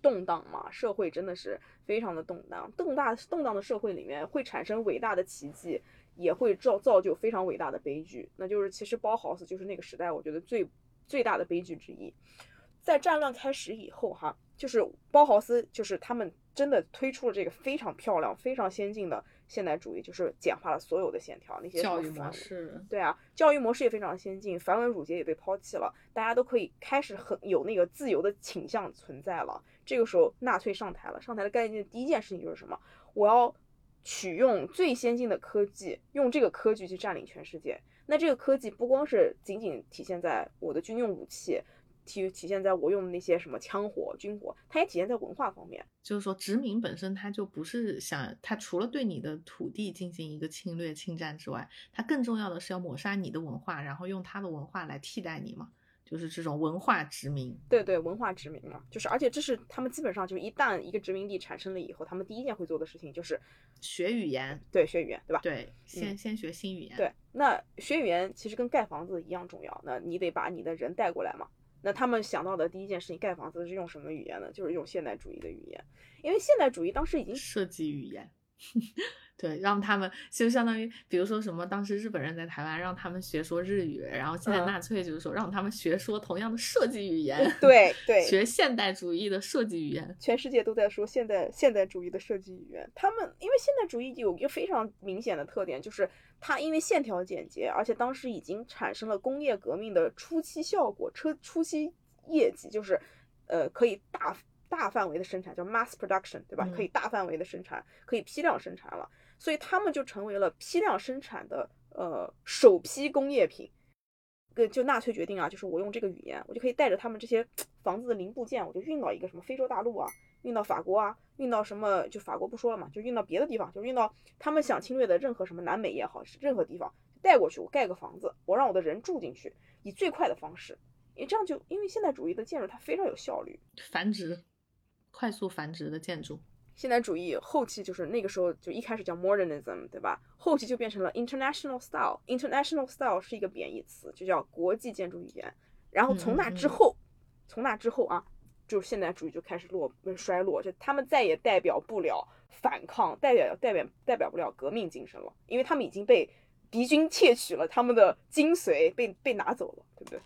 [0.03, 5.81] 动荡嘛，社会真的是非常的动荡，动荡动荡的社会里面会产生伟大的奇迹。
[6.17, 10.65] 也会造造就非常伟大的悲剧，那就是其实包豪斯就是那个时代我觉得最
[11.09, 12.15] 最大的悲剧之一。
[12.85, 29.61] 在战乱开始以后，哈，就是包豪斯就是他们真的推出了这个非常漂亮、非常先进的现代主义，就是简化了所有的线条，那些教育模式，对啊，教育模式也非常先进，繁文缛节也被抛弃了，大家都可以开始很有那个自由的倾向存在了。
[29.85, 32.79] 这个时候纳粹上台了，上台的概念第一件事情就是什么？
[33.15, 33.53] 我要。
[34.07, 37.81] 取用最先进的科技，用这个科技去占领全世界。
[38.05, 41.59] 那这个科技不光是仅仅体现在我的军用武器，
[42.05, 45.85] 体体现在我用的那些什么枪火、军火，它也体现在文化方面。
[46.03, 55.71] 就是说，殖民本身它就不是想，它除了对你的土地进行一个侵略、侵占之外，它更重要的是要抹杀你的文化，然后用它的文化来替代你嘛。
[56.05, 63.41] 就是这种文化殖民，对对，文化殖民嘛，就是而且这是他们基本上就一旦一个殖民地产生了以后，他们第一件会做的事情就是
[63.81, 65.41] 学语言，对，学语言，对吧？
[65.43, 66.97] 对，先先学新语言。
[66.99, 71.49] 对，那学语言其实跟盖房子一样重要，那你得把你的人带过来嘛。
[71.85, 74.51] 那他们想到的第一件事情，盖房子是用什么语言呢？
[74.51, 75.85] 就是用现代主义的语言，
[76.23, 78.31] 因为现代主义当时已经设计语言。
[79.37, 90.17] 对，让他们就相当于，比如说什么，当时日本人在台湾让他们学说日语，然后现在纳粹就是说让他们学说同样的设计语言， 对对，学现代主义的设计语言。
[90.21, 92.89] 全世界都在说现代现代主义的设计语言。
[92.95, 96.09] 他们因为现代主义有一个非常明显的特点，就是
[96.41, 101.93] 它因为线条简洁，而且当时已经产生了工业革命的初期效果，车初期
[102.29, 102.99] 业绩就是
[103.49, 104.35] 呃可以大
[104.77, 106.69] 大范围的生产，叫 mass production，对吧？
[106.75, 109.09] 可以大范围的生产，可以批量生产了。
[109.39, 113.71] 所以他们就成为了批量生产的呃首批工业品，
[114.55, 117.47] 跟，就纳粹决定啊，就是我用这个语言，我就可以带着他们这些
[117.83, 120.09] 房子的零部件，我就运到一个什么非洲大陆啊，
[120.43, 129.53] 运到法国啊，运到什么就法国不说了嘛，就运到别的地方，就运到他们想侵略的任何什么南美也好，是任何地方带过去，我盖个房子，我让我的人住进去，
[129.83, 130.79] 以最快的方式，
[131.15, 133.59] 因为这样就因为现代主义的建筑它非常有效率，
[133.91, 134.45] 繁殖，
[135.15, 136.41] 快速繁殖的建筑。
[136.75, 140.21] 现代主义后期就是那个时候，就一开始叫 modernism，对吧？
[140.37, 142.21] 后期就变成了 international style。
[142.27, 145.55] international style 是一个贬义词，就叫国际建筑语言。
[145.93, 146.97] 然后从那之后，
[147.47, 148.25] 从那之后啊，
[148.67, 156.29] 就是现代主义就开始落衰落，就他们再也代表不了反抗，代表代表代表不了革命精神了，因为他们已经被
[156.73, 160.21] 敌军窃取了他们的精髓，被被拿走了，对不对？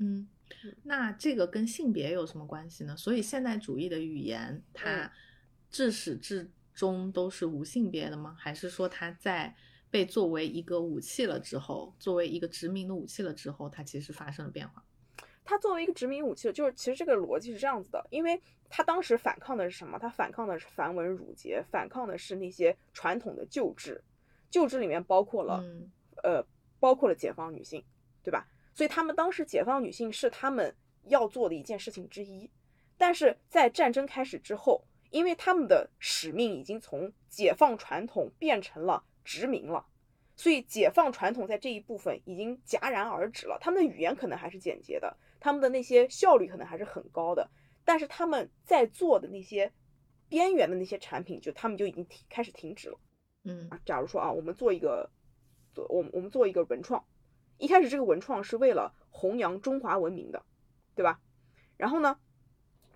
[0.00, 0.28] 嗯，
[0.84, 2.96] 那这个跟性别有什么关系呢？
[2.96, 5.10] 所以现代主义的语言它。
[5.74, 8.36] 至始至终都是无性别的吗？
[8.38, 9.56] 还是说它在
[9.90, 14.84] 被作为一个武器了之后，作为一个殖民的武器了之后，它其实发生了变化？
[15.42, 18.38] 它作为一个殖民武器，就是其实这个逻辑是这样子的，因为
[18.68, 19.98] 它当时反抗的是什么？
[19.98, 24.04] 它反抗的是繁文缛节，反抗的是那些传统的旧制，
[24.50, 25.64] 旧制里面包括了
[26.22, 26.44] 呃，
[26.78, 27.82] 包括了解放女性，
[28.22, 28.46] 对吧？
[28.72, 32.50] 所以他们当时解放女性是他们要做的一件事情之一，
[32.96, 34.84] 但是在战争开始之后。
[35.12, 39.84] 因为他们的使命已经从解放传统变成了殖民了，
[40.34, 43.58] 所以解放传统在这一部分已经戛然而止了。
[43.60, 47.46] 他们的语言可能还是简洁的，他们的那些效率可能还是很高的，
[47.84, 49.70] 但是他们在做的那些
[50.30, 52.98] 边缘的那些产品，就他们就已经停开始停止了。
[53.44, 55.10] 嗯，假如说啊，我们做一个，
[55.74, 57.04] 做我我们做一个文创，
[57.58, 60.42] 一开始这个文创是为了弘扬中华文明的，
[60.94, 61.20] 对吧？
[61.76, 62.18] 然后呢？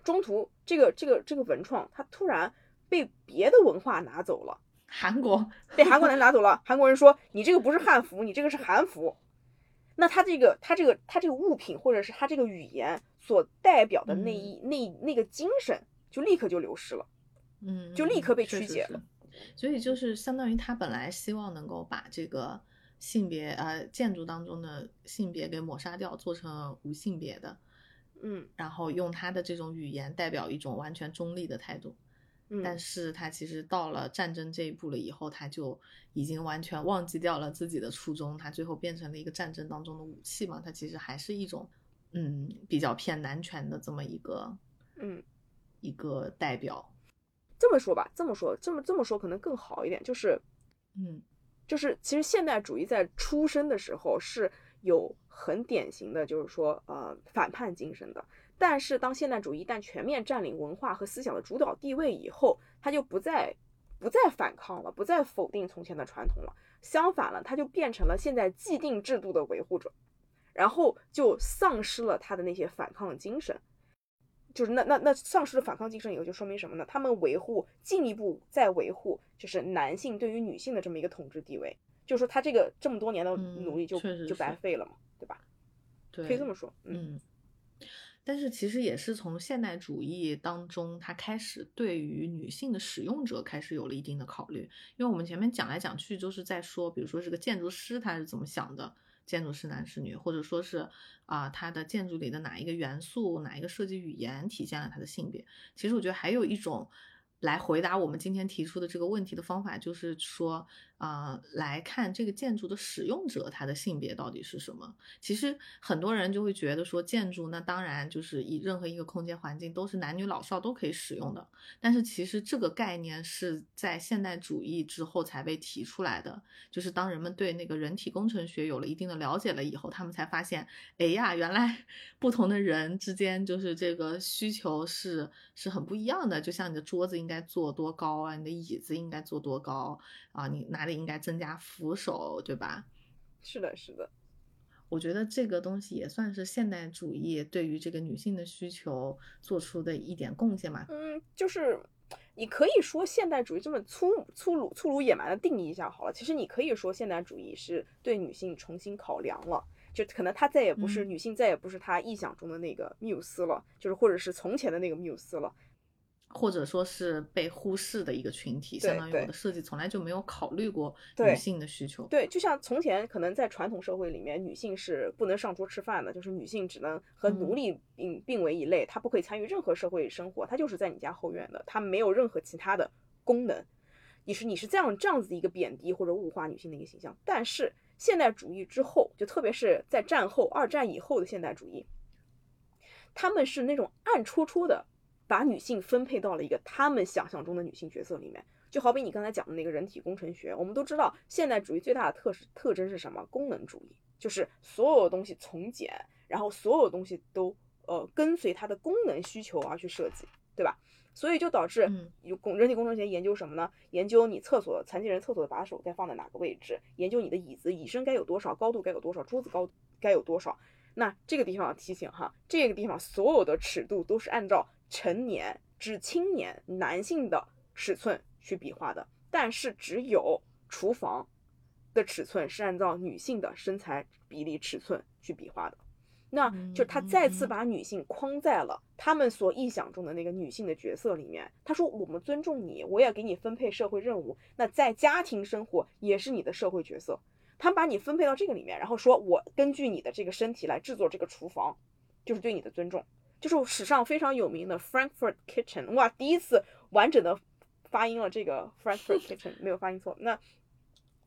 [0.03, 2.53] 中途，这个这个这个文创，它突然
[2.87, 4.57] 被别的文化拿走了。
[4.85, 6.61] 韩国被韩国人拿走了。
[6.63, 9.17] 韩国人说：“你这个不是汉服，你这个是韩服。”
[9.97, 17.05] 那他这个他这个他这个物品，或者是他这个语言所代表的那一那那个精神，就立刻就流失了。
[17.59, 19.01] 嗯，就立刻被曲解了。
[19.57, 22.61] 所以就是相当于他本来希望能够把这个
[22.99, 27.57] 性别呃建筑当中的性别给抹杀掉，做成无性别的。
[28.23, 31.95] 嗯，然后用他的这种语言代表一种完全中立的态度，
[32.49, 35.79] 嗯，但是他其实到了战争这一步了以后，他就
[36.13, 41.69] 已经完全忘记掉了自己的初衷，他最后变成了一个战争当中的武器嘛，他其实还是一种，
[42.13, 44.57] 嗯，比较偏男权的这么一个，
[44.95, 45.21] 嗯，
[45.81, 46.91] 一个代表。
[47.59, 50.41] 这么说吧，这么说，这么这么说可能更好一点，就是，
[50.95, 51.21] 嗯，
[51.67, 54.51] 就是其实现代主义在出生的时候是
[54.81, 55.15] 有。
[55.39, 58.25] 很典型的就是说，呃，反叛精神的，
[58.57, 63.55] 但是当现代主义一旦全面占领文化和思想的主导地位以后，它就不再
[63.99, 66.51] 不再反抗了，不再否定从前的传统了。
[66.81, 69.93] 相反了，它就变成了现在既定制度的维护者，
[70.53, 73.55] 然后就丧失了他的那些反抗精神。
[74.57, 76.83] 就是那那那丧失了反抗精神以后，就说明什么呢？
[76.87, 81.77] 他们维护进一步在维护，就是男性对于女性的这么一个统治地位。
[82.07, 85.39] 就是说他这个这么多年的努力就就白费了嘛，对吧？
[86.11, 86.73] 对，可以这么说。
[86.85, 87.19] 嗯。
[88.23, 94.69] 但是其实也是从现代主义当中，它开始对于女性的使用者开始有了一定的考虑。
[94.97, 98.93] 因为我们前面讲来讲去就是在说，比如说这个建筑师他是怎么想的，
[99.27, 100.89] 建筑师男是女，或者说是
[101.27, 105.45] 啊它的建筑里的哪一个元素、哪一个设计语言体现了他的性别。
[105.75, 106.89] 其实我觉得还有一种
[107.41, 110.65] 来回答我们今天提出的这个问题的方法，就是说。
[110.97, 114.95] 啊，来看这个建筑的使用者，他的性别到底是什么？
[115.21, 121.47] 其实很多人就会觉得说，建筑那当然就是以任何一个空间环境都是男女老少都可以使用的。
[121.79, 126.41] 但是其实这个概念是在现代主义之后才被提出来的。
[126.71, 130.67] 就是当人们对那个人体工程学有了一定的了解了以后，他们才发现，
[130.97, 131.85] 哎呀，原来
[132.17, 136.41] 不同的人之间就是这个需求是是很不一样的。
[136.41, 139.99] 就像你的桌子应该坐多高啊，你的椅子应该坐多高
[140.31, 140.86] 啊，你拿。
[140.93, 142.85] 应该增加扶手，对吧？
[143.43, 144.09] 是的，是的。
[144.89, 150.85] 我觉得这个东西也算是现代主义对于这个女性的需求做出的一点贡献嘛。
[150.89, 151.77] 嗯，就是
[152.35, 156.13] 你可以说现代主义这么粗粗鲁粗鲁野蛮的定义一下好了。
[156.13, 159.61] 其实你可以说现代主义是对女性重新考量了，
[159.93, 165.53] 就可能她再也不是女性，再也不是她臆想中的那个缪斯了，就是或者是从前的那个缪斯了。
[166.37, 172.03] 或者说是被忽视的一个群体，相当于我的设计从来就没有考虑过女性的需求。
[172.03, 182.91] 对，就像从前可能在传统社会里面，女性是不能上桌吃饭的，就是女性只能和奴隶并并为一类，她不可以参与任何社会生活，她就是在你家后院的，她没有任何其他的
[183.23, 183.65] 功能。
[184.23, 187.17] 你是你是这样这样子一个贬低或者物化女性的一个形象。
[187.25, 191.83] 但是现代主义之后，就特别是在战后二战以后的现代主义，
[193.15, 194.85] 他们是那种暗戳戳的。
[195.27, 203.25] 把女性分配到了一个他们想象中的女性角色里面，就好比你刚才讲的那个人体工程学，我们都知道现代主义最大的特特征是什么？
[203.25, 205.93] 功能主义，就是所有东西从简，
[206.27, 207.55] 然后所有东西都
[207.87, 210.25] 呃跟随它的功能需求而去设计，
[210.55, 210.77] 对吧？
[211.13, 213.69] 所以就导致有工人体工程学研究什么呢？
[213.89, 219.69] 研究你厕所残疾人厕所的把手该放在哪个位置，研究你的椅子椅身该有多少高度，该有多少桌子高
[219.99, 220.57] 该有多少。
[220.93, 224.67] 那这个地方要提醒哈，这个地方所有的尺度都是按照。
[224.89, 231.27] 成年至青年男性的尺寸去比划的，但是只有厨房
[231.93, 235.77] 的尺寸是按照女性的身材比例尺寸去比划的，
[236.29, 241.49] 那就他再次把女性框在了他们所臆想中的那个女性的角色里面。
[241.63, 247.19] 他说：“我们尊重你，我也给你分配社会任务，那在家庭生活也是你的社会角色。”
[247.59, 251.75] 他把你分配到这个里面，然后说：“我根据你的这个身体来制作这个厨房，
[252.23, 253.03] 就是对你的尊重。”
[253.39, 257.39] 就是史上非常有名的 Frankfurt Kitchen，哇，第一次完整的
[257.85, 260.15] 发音了这个 Frankfurt Kitchen，没有发音错。
[260.19, 260.39] 那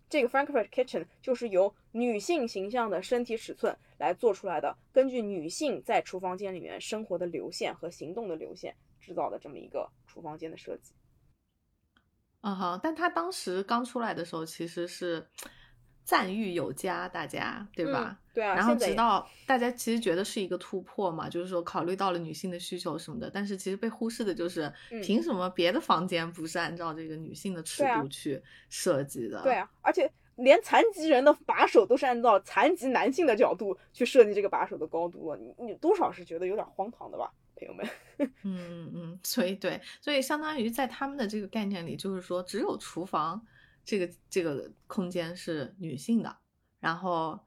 [0.08, 10.92] 这个 Frankfurt Kitchen 就是由女性形象的身体尺寸来做出来的，根据女性在厨房间里面生活的流线和行动的流线制造的这么一个厨房间的设计。
[12.40, 15.26] 嗯哼，但他当时刚出来的时候其实是。
[16.10, 18.18] 赞誉有加，大家对吧？
[18.34, 18.56] 对啊。
[18.56, 24.72] 然后直到大家其实觉得是一个突破嘛，就是说考虑到了女性的需求什么的，但是其实被忽视的就是，
[25.04, 29.40] 凭什么别的房间不是按照这个女性的尺度去设计的？
[29.44, 37.86] 对啊，而且连残疾人的把手都是按照残疾男性的角度去设计这个把手的高度了，你你多少是觉得有点荒唐的吧，朋友们？
[38.42, 43.40] 嗯嗯嗯，所以对，所以相当于在他们的这个概念里，就是说只有厨房。
[43.84, 46.36] 这个这个空间是女性的，
[46.78, 47.38] 然后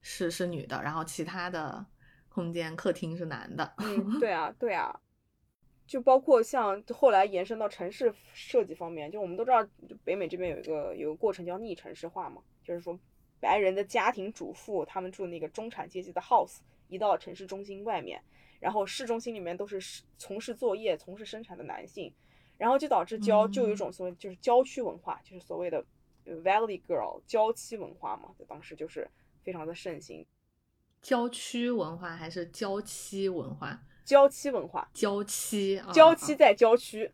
[0.00, 1.84] 是是女的，然后其他的
[2.28, 3.74] 空间客厅是男的。
[3.78, 5.00] 嗯，对啊， 对啊，
[5.86, 9.64] 就包括像后来延伸到城市设计方面，就我们都知道，
[10.02, 12.98] 北美这边有一个有个过程叫逆城市化嘛，就是说
[13.38, 18.22] 白人的家庭主妇他们住那个中产阶级的 house 移到城市中心外面，
[18.58, 19.78] 然后市中心里面都是
[20.16, 22.12] 从事作业、从事生产的男性。
[22.62, 25.84] 然后就导致郊就有一种所谓就是郊区文化，就是所谓的
[26.24, 29.10] Valley Girl 郊区文化嘛，就当时就是
[29.42, 30.24] 非常的盛行。
[31.02, 33.82] 郊区文化还是郊区文化？
[34.04, 37.10] 郊区文化，郊区，郊区在郊区，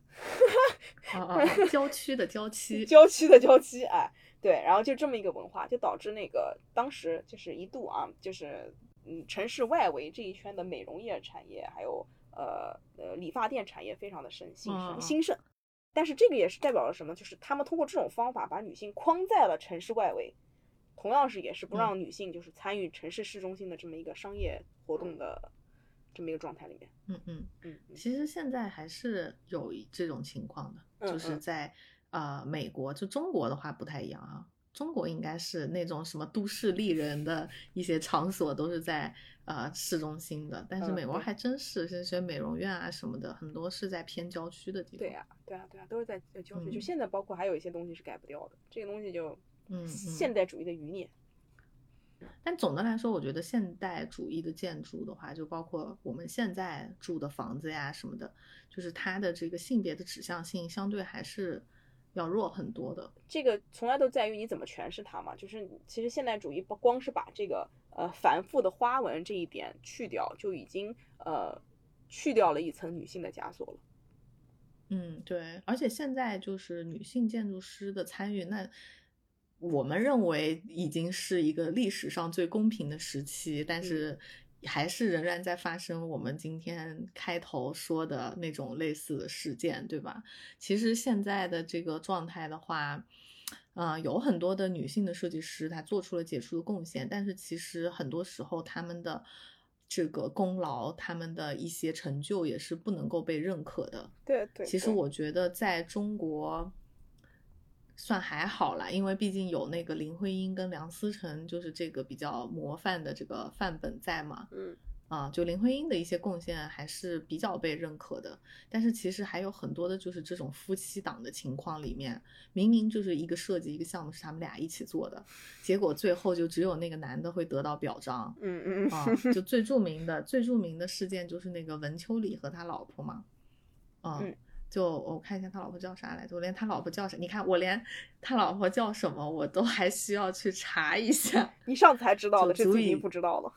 [1.70, 8.70] 郊区的郊区， 郊区的郊区，哎，对，然后就这么一个文化，就导致那个当时就是一度啊，就是
[9.06, 12.06] 嗯城市外围这一圈的美容业产业还有。
[12.38, 15.36] 呃呃理发店产业非常的盛兴嗯盛兴盛。
[15.92, 17.14] 但是这个也是代表了什么？
[17.14, 20.32] 就是他们通过这种方法把女性框在了城市外围，
[20.96, 25.50] 同样是也是不嗯让女性就是参与城市市中心的这么一个商业活动的
[26.14, 26.88] 这么一个状态里面。
[27.08, 31.74] 嗯嗯，嗯嗯其实现在还是有这种情况的，嗯就是嗯在
[32.10, 34.46] 呃美国，就中国的话不太一样啊。
[34.72, 39.12] 中国应该是那种什么都市丽人的一些场所都是在
[39.48, 44.98] 呃市中心的，但是美国还真是这些美容院啊什么的，很多是在偏郊区的地方。
[44.98, 46.70] 对呀、对啊、对啊、都是在呃郊区。
[46.70, 49.30] 就嗯现在包括还有一些东西是改不掉的，这个东西就
[49.68, 51.08] 嗯嗯现代主义的余孽。
[52.42, 58.34] 但总的来说，我觉得现代主义的建筑的话，就包括我们现在住的房子呀什么的，
[58.68, 61.64] 就是它的这个性别的指向性相对还是
[62.14, 63.10] 要弱很多的。
[63.28, 65.36] 这个从来都在于你怎么诠释它嘛。
[65.36, 71.60] 就是其实现代主义不光是把这个呃繁复的花纹这一点去掉，就已经呃
[72.08, 73.80] 去掉了一层女性的枷锁了。
[74.90, 78.70] 嗯，对，而且现在就是女性建筑师的参与，那
[79.58, 84.16] 我们认为已经是一个历史上最公平的时期，但是
[84.62, 90.22] 还是仍然在发生我们今天开头说的那种类似的事件，对吧？
[90.58, 93.04] 其实现在的这个状态的话，
[93.74, 99.22] 呃，有很多的女性的设计师，她做出了杰出的贡献，但是其实很多时候他们的
[99.88, 104.10] 这个功劳，他们的一些成就也是不能够被认可的。
[104.24, 106.72] 对对，其实我觉得在中国
[107.96, 114.48] 算还好啦，因为毕竟有那个林徽因跟梁思成，就是这个比较模范的这个范本在嘛。
[114.50, 114.76] 嗯
[115.08, 118.38] 啊，就林徽因的一些贡献还是比较被认可的，
[118.68, 122.20] 但是其实还有很多的就是这种夫妻档的情况里面，
[122.52, 125.24] 明明就是一个设计一个项目是他们俩一起做的，
[125.62, 128.34] 结果最后就只有那个男的会得到表彰。
[128.42, 133.24] 嗯嗯啊，就最著名的最著名的事件就是那个文秋里和他老婆嘛，
[134.02, 134.36] 嗯，嗯
[134.68, 137.82] 就我看一下他老婆叫啥来着，我连他老婆叫啥，你看我连
[138.20, 143.50] 他老婆叫什么我都还需要去查一下，你上次才知道的，就足以这次已经不知道了。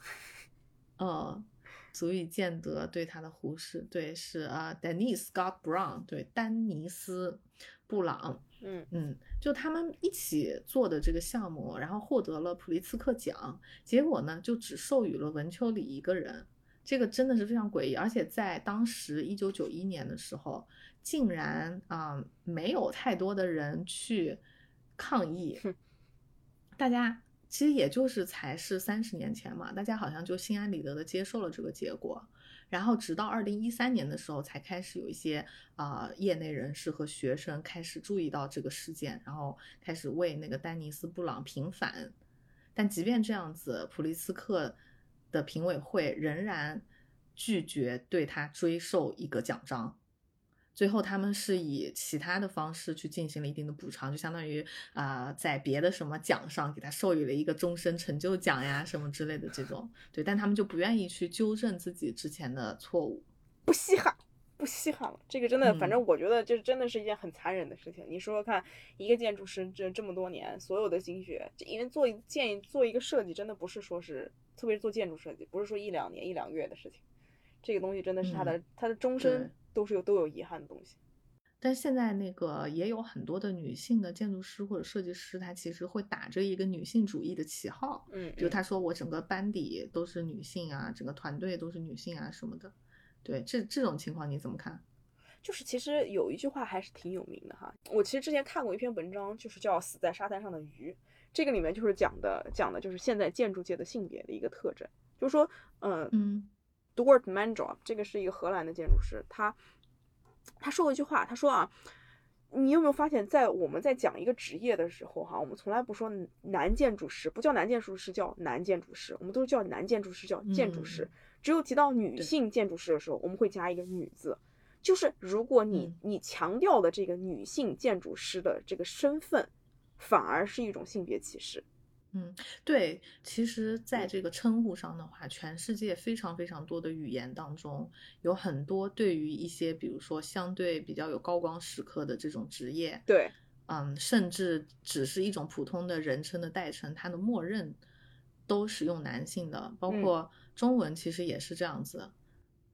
[1.01, 1.43] 呃，
[1.91, 7.39] 足以见得对他的忽视，对，是啊，Denise Scott Brown，对，丹尼斯
[7.87, 8.85] 布朗，嗯。
[8.91, 16.45] 嗯，就他们一起做的这个项目，然后获得了普利茨克奖，结果呢，就只授予了文丘里一个人，
[16.83, 20.67] 这个真的是非常诡异，而且在当时一九九一年的时候，
[21.01, 24.37] 竟然啊、没有太多的人去
[24.95, 25.59] 抗议，
[26.77, 32.25] 大家其实也就是才是三十年前嘛，大家好像就心安理得的接受了这个结果。
[32.69, 35.45] 然后直到二零一三年的时候，才开始有一些
[35.75, 42.13] 啊、业内人士和学生开始注意到这个事件，然后开始为那个丹尼斯·布朗平反。
[42.73, 44.73] 但即便这样子，普利斯克
[45.29, 46.81] 的评委会仍然
[47.35, 49.97] 拒绝对他追授一个奖章。
[50.81, 59.87] 最后，他们是以其他的方式去进行了一定的补偿，就相当于啊、呃在别的什么奖上给他授予了一个终身成就奖呀，什么之类的这种。
[60.11, 63.21] 对，但他们就不愿意去纠正自己之前的错误。
[63.63, 64.11] 不稀罕，
[64.57, 65.19] 不稀罕了。
[65.29, 68.03] 这个真的，反正嗯我觉得这真的是一件很残忍的事情。
[68.09, 68.63] 你说说看，
[68.97, 76.99] 一个建筑师这这么多年所有的心血，这因为做一建做一个设计，真的不是说是，特别是做建筑设计，不是说一两年一两个月的事情。
[77.61, 80.97] 这个东西真的是他的、他的终身都是有都有遗憾的东西。
[81.59, 92.73] 但现在那个也有很多的女性的建筑师或者设计师，她其实会打着一个女性主义的旗号，嗯，比如嗯她说我整个班底都是女性啊，整个团队都是女性啊什么的。
[93.21, 94.83] 对，这这种情况你怎么看？
[95.43, 100.91] 就是其实有一句话还是挺有名的哈，我其实之前看过一篇文章，就是叫《死在沙滩上的鱼》，
[101.33, 104.87] 这个里面就是讲的讲的就是现在建筑界的性别的一个特征，
[105.19, 105.49] 就是说，
[105.79, 106.49] 嗯嗯
[107.01, 109.55] Duart Mandrop，这个是一个荷兰的建筑师，他
[110.59, 111.71] 他说过一句话，他说啊，
[112.51, 121.09] 你有没有发现，在我们在讲一个职业的时候哈，我们从来不说男建筑师，不叫男建筑师，叫男建筑师，我们都是叫男建筑师叫建筑师，嗯
[121.41, 124.37] 只有提到女性建筑师的时候，我们会加一个女字。
[124.79, 129.47] 就是如果你嗯你强调的这个女性建筑师的这个身份，
[129.97, 131.63] 反而是一种性别歧视。
[132.13, 132.35] 嗯，
[132.65, 137.89] 对，其实在嗯这个称呼上的话，全世界非常非常多的语言当中，
[138.21, 143.31] 有很多对于一些比如说相对比较有高光时刻的这种职业，对，
[143.67, 147.73] 嗯，甚至只是一种普通的人称的代称，它的默认
[148.45, 150.01] 都使用男性的，包嗯。
[150.01, 152.11] 括中文其实也是这样子，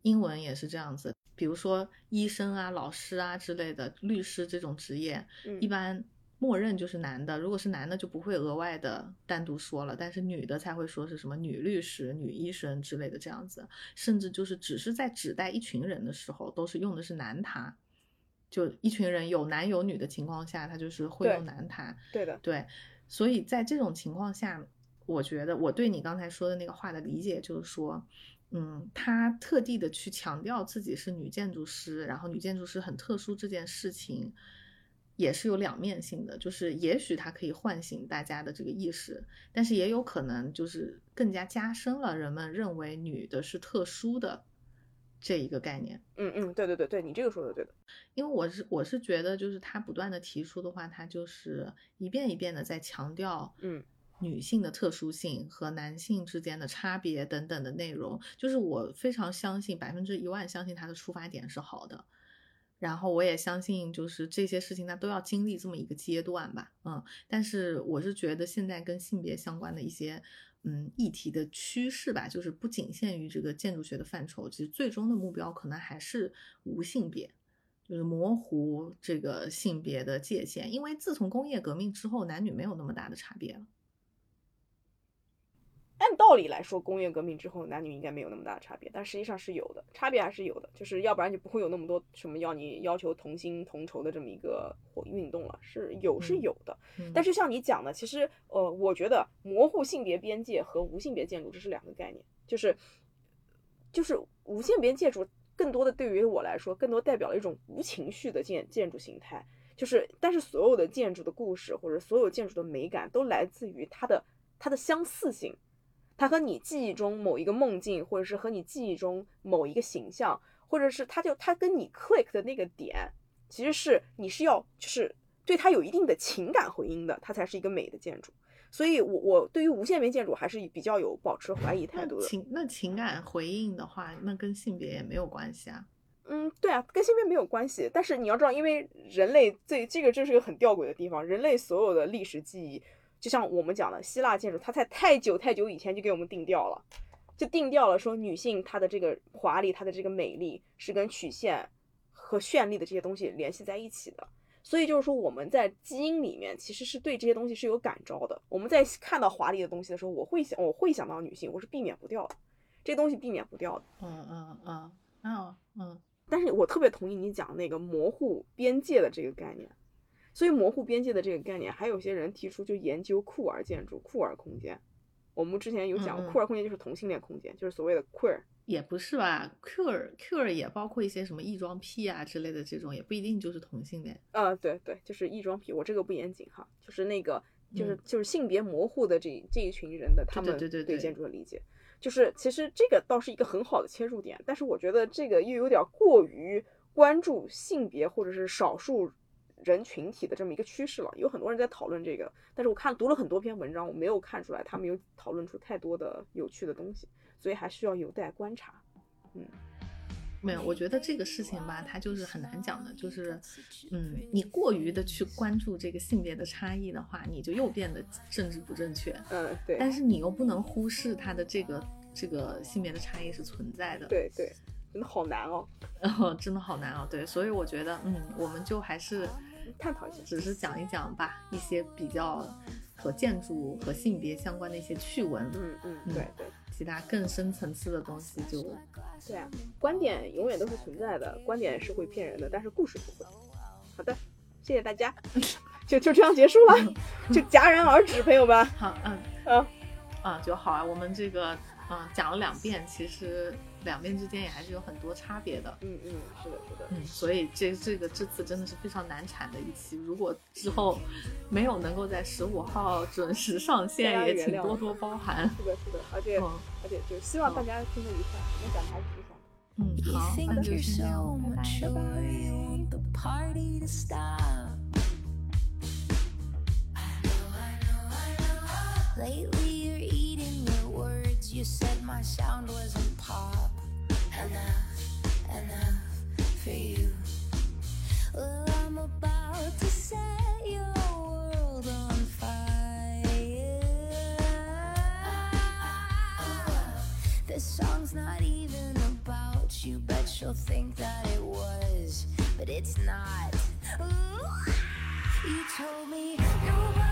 [0.01, 1.13] 英文也是这样子。
[1.35, 5.61] 比如说医生啊、老师啊之类的，律师这种职业，嗯。
[5.61, 6.03] 一般
[6.39, 17.75] 默认就是男的，如果是男的就不会额外的单独说了，但是女的才会说是什么女律师、女医生之类的这样子，甚至就是只是在指代一群人的时候，都是用的是男他，
[18.51, 21.97] 就一群人有男有女的情况下，他就是会用男他。
[22.13, 22.67] 对的，对，
[23.07, 24.63] 所以在这种情况下，
[25.07, 28.05] 我觉得我对你刚才说的那个话的理解就是说，
[28.51, 34.31] 嗯，他特地的去强调自己是女建筑师，然后女建筑师很特殊这件事情。
[35.17, 44.45] 也是有两面性的，就是也许它可以唤醒大家的这个意识，但是也有可能就是更加加深了人们认为女的是特殊的
[45.19, 46.03] 这一个概念。
[46.17, 47.73] 嗯嗯，对对对对，你这个说的对的。
[48.13, 53.83] 因为我是我是觉得，就是他不断的提出的话，他就是一遍一遍的在强调，嗯，
[54.19, 58.21] 女性的特殊性和男性之间的差别等等的内容。
[58.37, 62.05] 就是我非常相信，百分之一万相信他的出发点是好的。
[62.79, 70.21] 然后我也相信，就是这些事情它都要经历这么一个阶段吧，嗯，但是我是觉得现在跟性别相关的一些，
[70.63, 76.31] 嗯，议题的趋势吧，就是不仅限于这个建筑学的范畴，其实最终的目标可能还是
[76.63, 77.33] 无性别，
[77.83, 83.61] 就是模糊这个性别的界限，因为自从工业革命之后，男女没有那么大的差别了。
[85.99, 96.77] 按道理来说，工业革命之后男女应该没有那么大的差别，但实际上是有的，差别还是有的，就是要不然就不会有那么多什么要你要求同心同酬的这么一个活运动了，是有是有的。
[97.13, 102.77] 但是像你讲的，其实呃，我觉得模糊性别边界和无性别建筑这是两个概念，就是
[103.91, 109.43] 就是无性别建筑更多的对于我来说，更多代表了一种无情绪的建建筑形态，
[109.75, 114.23] 就是但是所有的建筑的故事或者所有建筑的美感都来自于它的
[114.59, 115.51] 它的相似性。
[116.17, 123.09] 它和你记忆中某一个梦境，或者是和你记忆中某一个形象，或者是它就它跟你 click 的那个点，
[123.47, 125.15] 其实是你是要就是
[125.45, 128.33] 对它有一定的情感回应的，它才是一个美的建筑。
[128.69, 132.27] 所以，我我对于无限边建筑还是比较有保持怀疑态度的。
[132.27, 135.85] 情那情感回应的话，那跟性别也没有关系啊。
[136.25, 137.89] 嗯，对啊，跟性别没有关系。
[137.93, 142.83] 但是你要知道，因为人类最这个这是个很吊诡的地方，人类所有的历史记忆。
[143.19, 146.81] 就像我们讲的希腊建筑，它在太久太久以前就给我们定调了，
[147.35, 151.67] 就定调了说女性她的这个华丽，她的这个美丽是跟曲线
[152.11, 154.27] 和绚丽的这些东西联系在一起的。
[154.61, 158.41] 所以就是说我们在基因里面其实是对这些东西是有感召的。
[158.49, 162.35] 我们在看到华丽的东西的时候，我会想我会想到女性，我是避免不掉的，
[162.83, 163.85] 这东西避免不掉的。
[164.01, 164.91] 嗯嗯嗯
[165.23, 166.01] 嗯嗯。
[166.29, 169.69] 但是我特别同意你讲那个模糊边界的这个概念。
[170.37, 174.79] 所以模糊边界的这个概念，还有些人提出就研究酷儿建筑、酷儿空间。
[175.33, 178.39] 我们之前有讲，酷儿空间就是同性恋空间，就是所谓的 queer。
[178.67, 184.15] 也不是吧，queer queer 也包括一些什么异装癖啊之类的这种，也不一定就是同性恋。
[184.29, 185.73] 啊，对对，就是异装癖。
[185.73, 187.41] 我这个不严谨哈，就是那个，
[187.75, 191.59] 就是就是性别模糊的这这一群人的他们对建筑的理解，
[191.99, 196.63] 就是其实这个倒是一个很好的切入点，但是我觉得这个又有点过于
[196.93, 199.11] 关注性别或者是少数。
[199.63, 207.07] 人群体的这么一个趋势了，有很多人在讨论这个，但是我看读了很多篇文章，我没有看出来他们有讨论出太多的有趣的东西，
[207.39, 208.73] 所以还需要有待观察。
[209.33, 209.45] 嗯，
[210.41, 213.39] 没有，我觉得这个事情吧，它就是很难讲的，就是，
[213.91, 219.11] 嗯，你过于的去关注这个性别的差异的话，你就又变得政治不正确。
[219.29, 219.77] 嗯，对。
[219.79, 221.83] 但是你又不能忽视它的这个
[222.13, 224.07] 这个性别的差异是存在的。
[224.07, 224.51] 对对，
[224.93, 225.67] 真的好难哦。
[226.19, 227.07] 哦，真的好难哦。
[227.09, 229.27] 对，所以我觉得，嗯，我们就还是。
[229.77, 232.45] 探讨一下，只是讲一讲吧，一些比较
[232.95, 235.49] 和建筑和性别相关的一些趣闻。
[235.53, 238.63] 嗯嗯，对对，其他更深层次的东西就，
[239.25, 239.49] 对啊，
[239.79, 243.29] 观点永远都是存在的，观点是会骗人的，但是故事不会。
[243.95, 244.15] 好的，
[244.61, 245.13] 谢谢大家，
[245.87, 246.93] 就就这样结束了，
[247.31, 248.65] 就戛然而止，朋友们。
[248.77, 249.65] 好，嗯嗯
[250.21, 251.57] 啊，就好啊，我们这个
[251.89, 253.53] 嗯讲了两遍，其实。
[253.87, 256.11] 两边之间也还是有很多差别的，嗯嗯，
[256.43, 260.99] 是的，是的，嗯，所以这这个这次真的是非常难产的一期，如果之后
[261.49, 265.49] 没有能够在十五号准时上线，也请多多包涵。
[265.57, 266.37] 是的，是的，而且
[266.83, 269.39] 而且就希望大家听得愉快，我们讲的还是挺爽。
[269.77, 269.81] 嗯，
[270.13, 271.39] 好，那就先这样，
[271.81, 272.01] 拜拜。
[300.07, 302.25] But she'll think that it was.
[302.57, 303.55] But it's not.
[304.01, 304.71] Ooh.
[305.47, 307.06] You told me you're